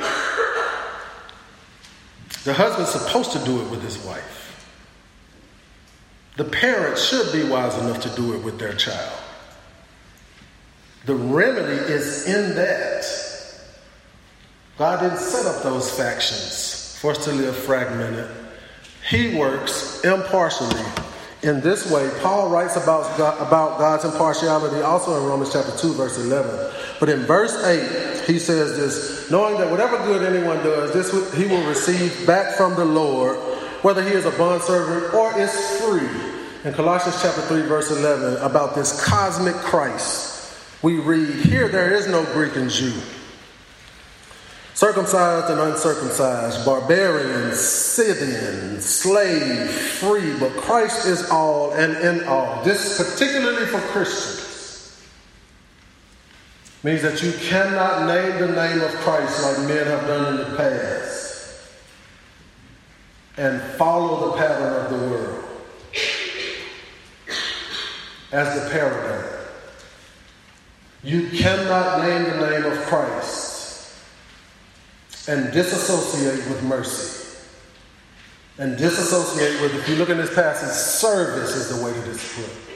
The 2.48 2.54
husband's 2.54 2.92
supposed 2.92 3.32
to 3.32 3.38
do 3.44 3.60
it 3.60 3.70
with 3.70 3.82
his 3.82 3.98
wife. 4.06 4.66
The 6.38 6.44
parents 6.44 7.06
should 7.06 7.30
be 7.30 7.46
wise 7.46 7.76
enough 7.76 8.00
to 8.00 8.08
do 8.16 8.32
it 8.32 8.42
with 8.42 8.58
their 8.58 8.72
child. 8.72 9.20
The 11.04 11.14
remedy 11.14 11.76
is 11.92 12.26
in 12.26 12.56
that. 12.56 13.04
God 14.78 15.00
didn't 15.00 15.18
set 15.18 15.44
up 15.44 15.62
those 15.62 15.94
factions 15.94 16.96
for 16.98 17.10
us 17.10 17.22
to 17.26 17.32
live 17.32 17.54
fragmented. 17.54 18.30
He 19.10 19.36
works 19.36 20.02
impartially 20.02 20.86
in 21.42 21.60
this 21.60 21.88
way, 21.90 22.10
Paul 22.20 22.50
writes 22.50 22.74
about, 22.74 23.16
God, 23.16 23.46
about 23.46 23.78
God's 23.78 24.04
impartiality 24.04 24.80
also 24.82 25.16
in 25.16 25.24
Romans 25.24 25.52
chapter 25.52 25.76
2, 25.76 25.92
verse 25.92 26.18
11. 26.18 26.72
But 26.98 27.08
in 27.08 27.20
verse 27.20 27.54
8, 27.64 28.17
he 28.28 28.38
says 28.38 28.76
this 28.76 29.30
knowing 29.30 29.58
that 29.58 29.70
whatever 29.70 29.96
good 30.04 30.22
anyone 30.22 30.58
does, 30.58 30.92
this 30.92 31.34
he 31.34 31.46
will 31.46 31.66
receive 31.66 32.26
back 32.26 32.54
from 32.54 32.74
the 32.74 32.84
Lord, 32.84 33.36
whether 33.82 34.02
he 34.02 34.10
is 34.10 34.26
a 34.26 34.30
bondservant 34.32 35.14
or 35.14 35.36
is 35.40 35.50
free. 35.80 36.08
In 36.64 36.74
Colossians 36.74 37.20
chapter 37.22 37.40
3, 37.40 37.62
verse 37.62 37.90
11, 37.90 38.42
about 38.42 38.74
this 38.74 39.02
cosmic 39.02 39.54
Christ 39.54 40.28
we 40.82 40.98
read, 40.98 41.34
Here 41.46 41.68
there 41.68 41.94
is 41.94 42.06
no 42.06 42.24
Greek 42.26 42.54
and 42.56 42.70
Jew, 42.70 42.92
circumcised 44.74 45.50
and 45.50 45.60
uncircumcised, 45.60 46.66
barbarian, 46.66 47.54
Scythian, 47.54 48.80
slave, 48.80 49.70
free, 49.70 50.38
but 50.38 50.52
Christ 50.52 51.06
is 51.06 51.30
all 51.30 51.72
and 51.72 51.96
in 51.96 52.28
all. 52.28 52.62
This 52.62 52.98
particularly 52.98 53.66
for 53.66 53.80
Christians 53.88 54.47
means 56.88 57.02
that 57.02 57.22
you 57.22 57.32
cannot 57.46 58.06
name 58.06 58.38
the 58.40 58.46
name 58.46 58.80
of 58.80 58.90
Christ 59.00 59.42
like 59.42 59.68
men 59.68 59.86
have 59.86 60.06
done 60.06 60.32
in 60.32 60.50
the 60.50 60.56
past 60.56 61.60
and 63.36 63.60
follow 63.76 64.30
the 64.30 64.38
pattern 64.38 64.72
of 64.72 64.90
the 64.90 65.06
world 65.10 65.44
as 68.32 68.62
the 68.62 68.70
paradigm. 68.70 69.38
You 71.02 71.28
cannot 71.28 72.00
name 72.06 72.24
the 72.24 72.50
name 72.50 72.64
of 72.64 72.78
Christ 72.86 73.92
and 75.28 75.52
disassociate 75.52 76.48
with 76.48 76.62
mercy. 76.62 77.36
And 78.56 78.78
disassociate 78.78 79.60
with, 79.60 79.74
if 79.74 79.88
you 79.90 79.96
look 79.96 80.08
in 80.08 80.16
this 80.16 80.34
passage, 80.34 80.70
service 80.70 81.54
is 81.54 81.68
the 81.68 81.84
way 81.84 81.92
to 81.92 82.00
discipline. 82.06 82.67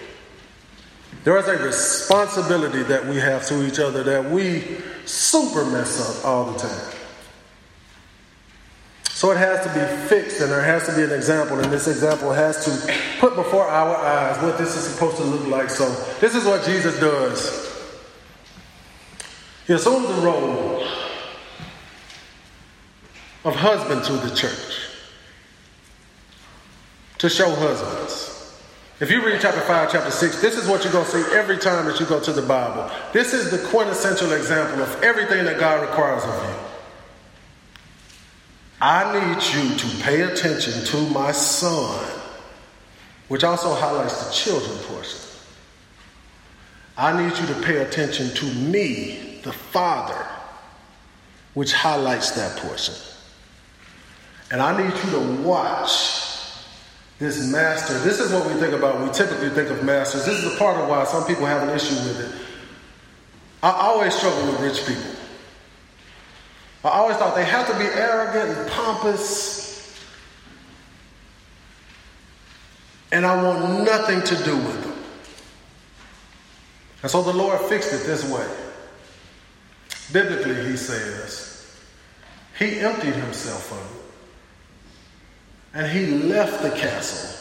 There 1.24 1.37
is 1.38 1.46
a 1.46 1.56
responsibility 1.64 2.82
that 2.85 3.06
we 3.06 3.16
have 3.16 3.46
to 3.46 3.66
each 3.66 3.78
other 3.78 4.02
that 4.02 4.30
we 4.30 4.78
super 5.04 5.64
mess 5.64 6.18
up 6.18 6.24
all 6.24 6.50
the 6.50 6.58
time. 6.58 6.92
So 9.04 9.30
it 9.30 9.37
has 9.37 9.64
to 9.64 9.72
be 9.72 10.08
fixed 10.08 10.40
and 10.40 10.50
there 10.50 10.62
has 10.62 10.87
to 10.87 10.96
be 10.96 11.04
an 11.04 11.12
example, 11.12 11.61
and 11.61 11.72
this 11.72 11.87
example 11.87 12.32
has 12.32 12.64
to 12.64 12.98
put 13.20 13.37
before 13.37 13.68
our 13.68 13.94
eyes 13.94 14.42
what 14.42 14.58
this 14.58 14.76
is 14.76 14.82
supposed 14.82 15.16
to 15.18 15.22
look 15.22 15.46
like. 15.46 15.70
So 15.70 15.88
this 16.20 16.35
is 16.35 16.44
what 16.44 16.64
Jesus 16.64 16.98
does. 16.98 17.70
He 19.68 19.74
assumes 19.74 20.08
the 20.08 20.22
role 20.22 20.82
of 23.44 23.54
husband 23.54 24.02
to 24.04 24.12
the 24.14 24.35
church 24.35 24.88
to 27.18 27.28
show 27.28 27.54
husbands. 27.54 28.32
If 29.03 29.11
you 29.11 29.27
read 29.27 29.41
chapter 29.41 29.61
5, 29.61 29.91
chapter 29.91 30.12
6, 30.12 30.41
this 30.41 30.57
is 30.57 30.69
what 30.69 30.85
you're 30.85 30.93
going 30.93 31.05
to 31.05 31.11
see 31.11 31.35
every 31.35 31.59
time 31.59 31.87
that 31.87 31.99
you 31.99 32.07
go 32.07 32.21
to 32.21 32.33
the 32.33 32.41
Bible. 32.41 32.88
This 33.12 33.35
is 33.35 33.51
the 33.51 33.59
quintessential 33.67 34.31
example 34.31 34.81
of 34.81 35.03
everything 35.03 35.45
that 35.45 35.59
God 35.59 35.81
requires 35.83 36.23
of 36.23 36.31
you. 36.31 36.55
I 38.81 39.12
need 39.12 39.43
you 39.55 39.77
to 39.77 40.03
pay 40.05 40.21
attention 40.21 40.85
to 40.85 41.01
my 41.11 41.33
son, 41.33 42.09
which 43.27 43.43
also 43.43 43.75
highlights 43.75 44.25
the 44.25 44.33
children 44.33 44.79
portion. 44.85 45.19
I 46.97 47.21
need 47.21 47.37
you 47.37 47.47
to 47.47 47.61
pay 47.62 47.79
attention 47.79 48.29
to 48.37 48.45
me, 48.55 49.41
the 49.43 49.53
Father, 49.53 50.29
which 51.55 51.73
highlights 51.73 52.31
that 52.37 52.57
portion. 52.59 52.95
And 54.53 54.62
I 54.62 54.81
need 54.81 54.95
you 54.95 55.11
to 55.11 55.43
watch 55.43 56.32
this 57.22 57.50
master. 57.50 57.96
This 58.00 58.18
is 58.18 58.32
what 58.32 58.46
we 58.46 58.54
think 58.54 58.74
about. 58.74 59.00
We 59.00 59.11
typically 59.12 59.50
think 59.50 59.70
of 59.70 59.85
masters. 59.85 60.26
This 60.26 60.42
is 60.42 60.54
a 60.54 60.58
part 60.58 60.76
of 60.76 60.88
why 60.88 61.04
some 61.04 61.24
people 61.24 61.46
have 61.46 61.66
an 61.66 61.74
issue 61.74 61.94
with 61.94 62.20
it. 62.20 62.40
I 63.62 63.70
always 63.70 64.12
struggle 64.12 64.44
with 64.46 64.61
rich 64.61 64.85
people. 64.85 65.11
I 66.85 66.88
always 66.88 67.16
thought 67.16 67.37
they 67.37 67.44
have 67.44 67.68
to 67.68 67.78
be 67.78 67.85
arrogant 67.85 68.58
and 68.58 68.70
pompous. 68.70 69.96
And 73.12 73.24
I 73.24 73.40
want 73.40 73.85
nothing 73.85 74.22
to 74.22 74.44
do 74.44 74.56
with 74.56 74.82
them. 74.82 74.94
And 77.02 77.11
so 77.11 77.22
the 77.22 77.32
Lord 77.32 77.61
fixed 77.61 77.92
it 77.92 78.04
this 78.04 78.28
way. 78.28 78.48
Biblically, 80.12 80.70
he 80.70 80.76
says, 80.76 81.78
he 82.58 82.80
emptied 82.80 83.14
himself 83.14 83.70
of. 83.70 84.02
And 85.74 85.87
he 85.87 86.06
left 86.06 86.62
the 86.62 86.70
castle. 86.70 87.38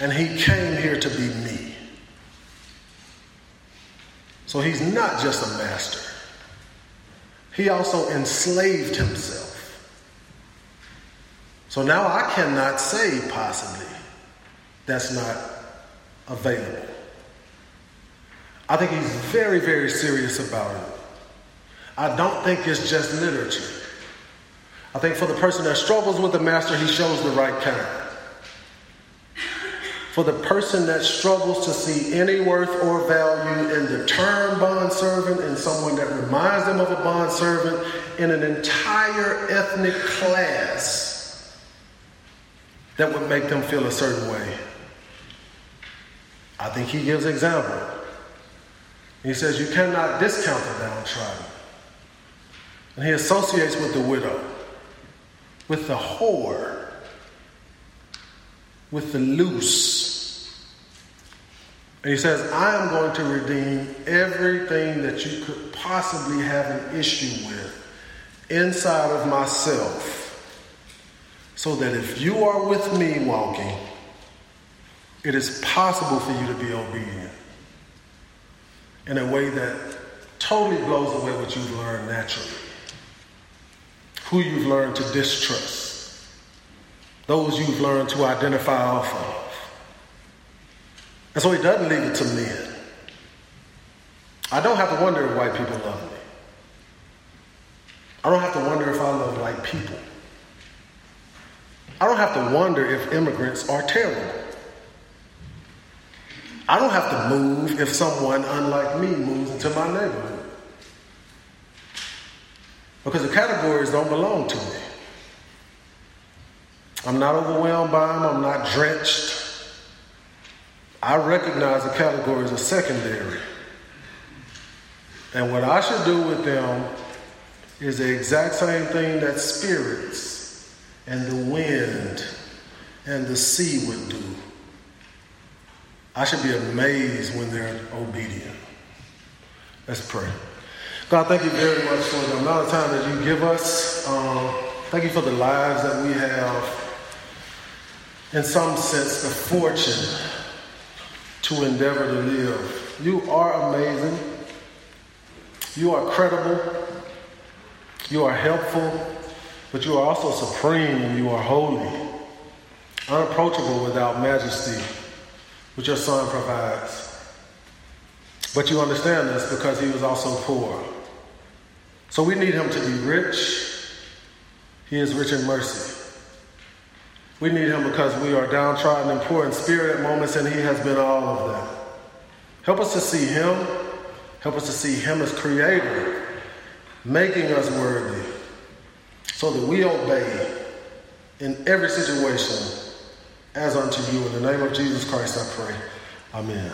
And 0.00 0.12
he 0.12 0.40
came 0.42 0.76
here 0.80 0.98
to 0.98 1.08
be 1.08 1.28
me. 1.44 1.74
So 4.46 4.60
he's 4.60 4.80
not 4.92 5.20
just 5.20 5.44
a 5.44 5.58
master. 5.58 6.00
He 7.54 7.68
also 7.68 8.08
enslaved 8.10 8.96
himself. 8.96 9.54
So 11.68 11.82
now 11.82 12.06
I 12.06 12.30
cannot 12.34 12.80
say, 12.80 13.20
possibly, 13.30 13.86
that's 14.86 15.14
not 15.14 15.36
available. 16.28 16.86
I 18.68 18.76
think 18.76 18.90
he's 18.92 19.14
very, 19.26 19.60
very 19.60 19.90
serious 19.90 20.48
about 20.48 20.74
it. 20.74 20.92
I 21.98 22.14
don't 22.16 22.42
think 22.44 22.66
it's 22.66 22.90
just 22.90 23.20
literature. 23.20 23.85
I 24.96 24.98
think 24.98 25.14
for 25.14 25.26
the 25.26 25.34
person 25.34 25.66
that 25.66 25.76
struggles 25.76 26.18
with 26.18 26.32
the 26.32 26.40
master, 26.40 26.74
he 26.74 26.86
shows 26.86 27.22
the 27.22 27.28
right 27.32 27.52
kind. 27.60 27.86
For 30.14 30.24
the 30.24 30.32
person 30.32 30.86
that 30.86 31.02
struggles 31.02 31.66
to 31.66 31.72
see 31.74 32.18
any 32.18 32.40
worth 32.40 32.82
or 32.82 33.06
value 33.06 33.74
in 33.74 33.84
the 33.92 34.06
term 34.06 34.58
bondservant 34.58 35.42
and 35.42 35.58
someone 35.58 35.96
that 35.96 36.10
reminds 36.22 36.64
them 36.64 36.80
of 36.80 36.90
a 36.90 36.94
bondservant 37.04 37.86
in 38.18 38.30
an 38.30 38.42
entire 38.42 39.46
ethnic 39.50 39.92
class 39.92 41.60
that 42.96 43.12
would 43.12 43.28
make 43.28 43.50
them 43.50 43.60
feel 43.64 43.84
a 43.84 43.92
certain 43.92 44.32
way. 44.32 44.56
I 46.58 46.70
think 46.70 46.88
he 46.88 47.04
gives 47.04 47.26
example. 47.26 47.78
He 49.22 49.34
says 49.34 49.60
you 49.60 49.66
cannot 49.74 50.20
discount 50.20 50.64
the 50.64 50.86
downtrodden. 50.86 51.44
And 52.96 53.04
he 53.04 53.10
associates 53.10 53.76
with 53.76 53.92
the 53.92 54.00
widow, 54.00 54.55
with 55.68 55.88
the 55.88 55.96
whore, 55.96 56.90
with 58.90 59.12
the 59.12 59.18
loose. 59.18 60.64
And 62.02 62.12
he 62.12 62.18
says, 62.18 62.52
I 62.52 62.82
am 62.82 62.90
going 62.90 63.12
to 63.16 63.24
redeem 63.24 63.94
everything 64.06 65.02
that 65.02 65.26
you 65.26 65.44
could 65.44 65.72
possibly 65.72 66.42
have 66.44 66.66
an 66.66 66.96
issue 66.96 67.48
with 67.48 67.86
inside 68.48 69.10
of 69.10 69.28
myself. 69.28 70.22
So 71.56 71.74
that 71.76 71.94
if 71.94 72.20
you 72.20 72.44
are 72.44 72.68
with 72.68 72.96
me 72.98 73.24
walking, 73.24 73.76
it 75.24 75.34
is 75.34 75.60
possible 75.64 76.20
for 76.20 76.32
you 76.32 76.46
to 76.46 76.54
be 76.54 76.72
obedient 76.72 77.32
in 79.06 79.18
a 79.18 79.26
way 79.26 79.48
that 79.50 79.96
totally 80.38 80.80
blows 80.84 81.22
away 81.22 81.32
what 81.36 81.56
you've 81.56 81.76
learned 81.78 82.06
naturally. 82.08 82.65
Who 84.30 84.40
you've 84.40 84.66
learned 84.66 84.96
to 84.96 85.02
distrust, 85.12 86.26
those 87.26 87.58
you've 87.58 87.80
learned 87.80 88.08
to 88.10 88.24
identify 88.24 88.82
off 88.82 89.12
of. 89.12 89.46
And 91.34 91.42
so 91.42 91.52
he 91.52 91.62
doesn't 91.62 91.88
leave 91.88 92.02
it 92.02 92.14
to 92.16 92.24
men. 92.34 92.74
I 94.50 94.60
don't 94.60 94.76
have 94.76 94.96
to 94.96 95.04
wonder 95.04 95.26
if 95.26 95.36
white 95.36 95.52
people 95.52 95.78
love 95.84 96.02
me. 96.10 96.18
I 98.24 98.30
don't 98.30 98.40
have 98.40 98.54
to 98.54 98.60
wonder 98.60 98.90
if 98.90 99.00
I 99.00 99.10
love 99.10 99.40
white 99.40 99.62
people. 99.62 99.98
I 102.00 102.06
don't 102.06 102.16
have 102.16 102.34
to 102.34 102.54
wonder 102.54 102.84
if 102.84 103.12
immigrants 103.12 103.68
are 103.68 103.82
terrible. 103.82 104.44
I 106.68 106.78
don't 106.80 106.90
have 106.90 107.10
to 107.10 107.28
move 107.36 107.80
if 107.80 107.92
someone 107.92 108.44
unlike 108.44 108.98
me 108.98 109.08
moves 109.08 109.52
into 109.52 109.70
my 109.70 109.86
neighborhood. 109.86 110.35
Because 113.06 113.22
the 113.22 113.32
categories 113.32 113.90
don't 113.90 114.08
belong 114.08 114.48
to 114.48 114.56
me. 114.56 114.80
I'm 117.06 117.20
not 117.20 117.36
overwhelmed 117.36 117.92
by 117.92 118.04
them, 118.12 118.22
I'm 118.24 118.42
not 118.42 118.68
drenched. 118.72 119.44
I 121.00 121.14
recognize 121.14 121.84
the 121.84 121.90
categories 121.90 122.50
are 122.50 122.56
secondary. 122.56 123.38
And 125.34 125.52
what 125.52 125.62
I 125.62 125.80
should 125.82 126.04
do 126.04 126.20
with 126.20 126.44
them 126.44 126.84
is 127.78 127.98
the 127.98 128.12
exact 128.12 128.56
same 128.56 128.86
thing 128.86 129.20
that 129.20 129.38
spirits 129.38 130.74
and 131.06 131.28
the 131.28 131.52
wind 131.52 132.24
and 133.06 133.24
the 133.28 133.36
sea 133.36 133.86
would 133.86 134.08
do. 134.08 134.22
I 136.16 136.24
should 136.24 136.42
be 136.42 136.56
amazed 136.56 137.38
when 137.38 137.50
they're 137.50 137.78
obedient. 137.94 138.56
Let's 139.86 140.04
pray. 140.10 140.28
God, 141.08 141.28
thank 141.28 141.44
you 141.44 141.50
very 141.50 141.84
much 141.84 142.04
for 142.06 142.30
the 142.30 142.38
amount 142.38 142.66
of 142.66 142.70
time 142.72 142.90
that 142.90 143.14
you 143.14 143.24
give 143.24 143.44
us. 143.44 144.08
Um, 144.08 144.52
thank 144.90 145.04
you 145.04 145.10
for 145.10 145.20
the 145.20 145.30
lives 145.30 145.84
that 145.84 146.04
we 146.04 146.12
have, 146.12 147.00
in 148.32 148.42
some 148.42 148.76
sense, 148.76 149.22
the 149.22 149.28
fortune 149.28 150.18
to 151.42 151.64
endeavor 151.64 152.06
to 152.06 152.12
live. 152.12 153.00
You 153.04 153.22
are 153.30 153.72
amazing. 153.72 154.18
You 155.76 155.94
are 155.94 156.10
credible. 156.10 156.88
You 158.10 158.24
are 158.24 158.34
helpful. 158.34 159.14
But 159.70 159.84
you 159.84 159.98
are 159.98 160.06
also 160.06 160.32
supreme 160.32 161.16
you 161.16 161.30
are 161.30 161.40
holy, 161.40 161.88
unapproachable 163.08 163.84
without 163.84 164.20
majesty 164.20 164.82
which 165.76 165.86
your 165.86 165.96
Son 165.96 166.28
provides. 166.30 167.16
But 168.56 168.70
you 168.70 168.80
understand 168.80 169.28
this 169.28 169.54
because 169.54 169.80
he 169.80 169.88
was 169.90 170.02
also 170.02 170.34
poor. 170.42 170.95
So 172.16 172.22
we 172.22 172.34
need 172.34 172.54
him 172.54 172.70
to 172.70 172.80
be 172.80 172.92
rich. 173.00 173.68
He 174.88 174.98
is 174.98 175.12
rich 175.12 175.32
in 175.32 175.46
mercy. 175.46 176.14
We 177.40 177.50
need 177.50 177.68
him 177.68 177.84
because 177.84 178.18
we 178.22 178.32
are 178.32 178.46
downtrodden 178.46 179.10
and 179.10 179.20
poor 179.20 179.44
in 179.44 179.52
spirit 179.52 179.96
at 179.96 180.02
moments, 180.02 180.34
and 180.34 180.48
he 180.48 180.58
has 180.60 180.82
been 180.82 180.96
all 180.96 181.28
of 181.28 181.52
that. 181.52 181.78
Help 182.62 182.80
us 182.80 182.94
to 182.94 183.00
see 183.00 183.26
him. 183.26 183.54
Help 184.40 184.54
us 184.54 184.64
to 184.64 184.72
see 184.72 184.94
him 184.94 185.20
as 185.20 185.30
creator, 185.38 186.40
making 187.04 187.52
us 187.52 187.70
worthy, 187.72 188.26
so 189.34 189.50
that 189.50 189.68
we 189.68 189.84
obey 189.84 190.64
in 191.40 191.68
every 191.68 191.90
situation 191.90 192.94
as 193.54 193.76
unto 193.76 194.00
you. 194.10 194.24
In 194.28 194.32
the 194.42 194.52
name 194.52 194.62
of 194.62 194.72
Jesus 194.72 195.06
Christ, 195.06 195.36
I 195.36 195.62
pray. 195.62 195.76
Amen. 196.32 196.72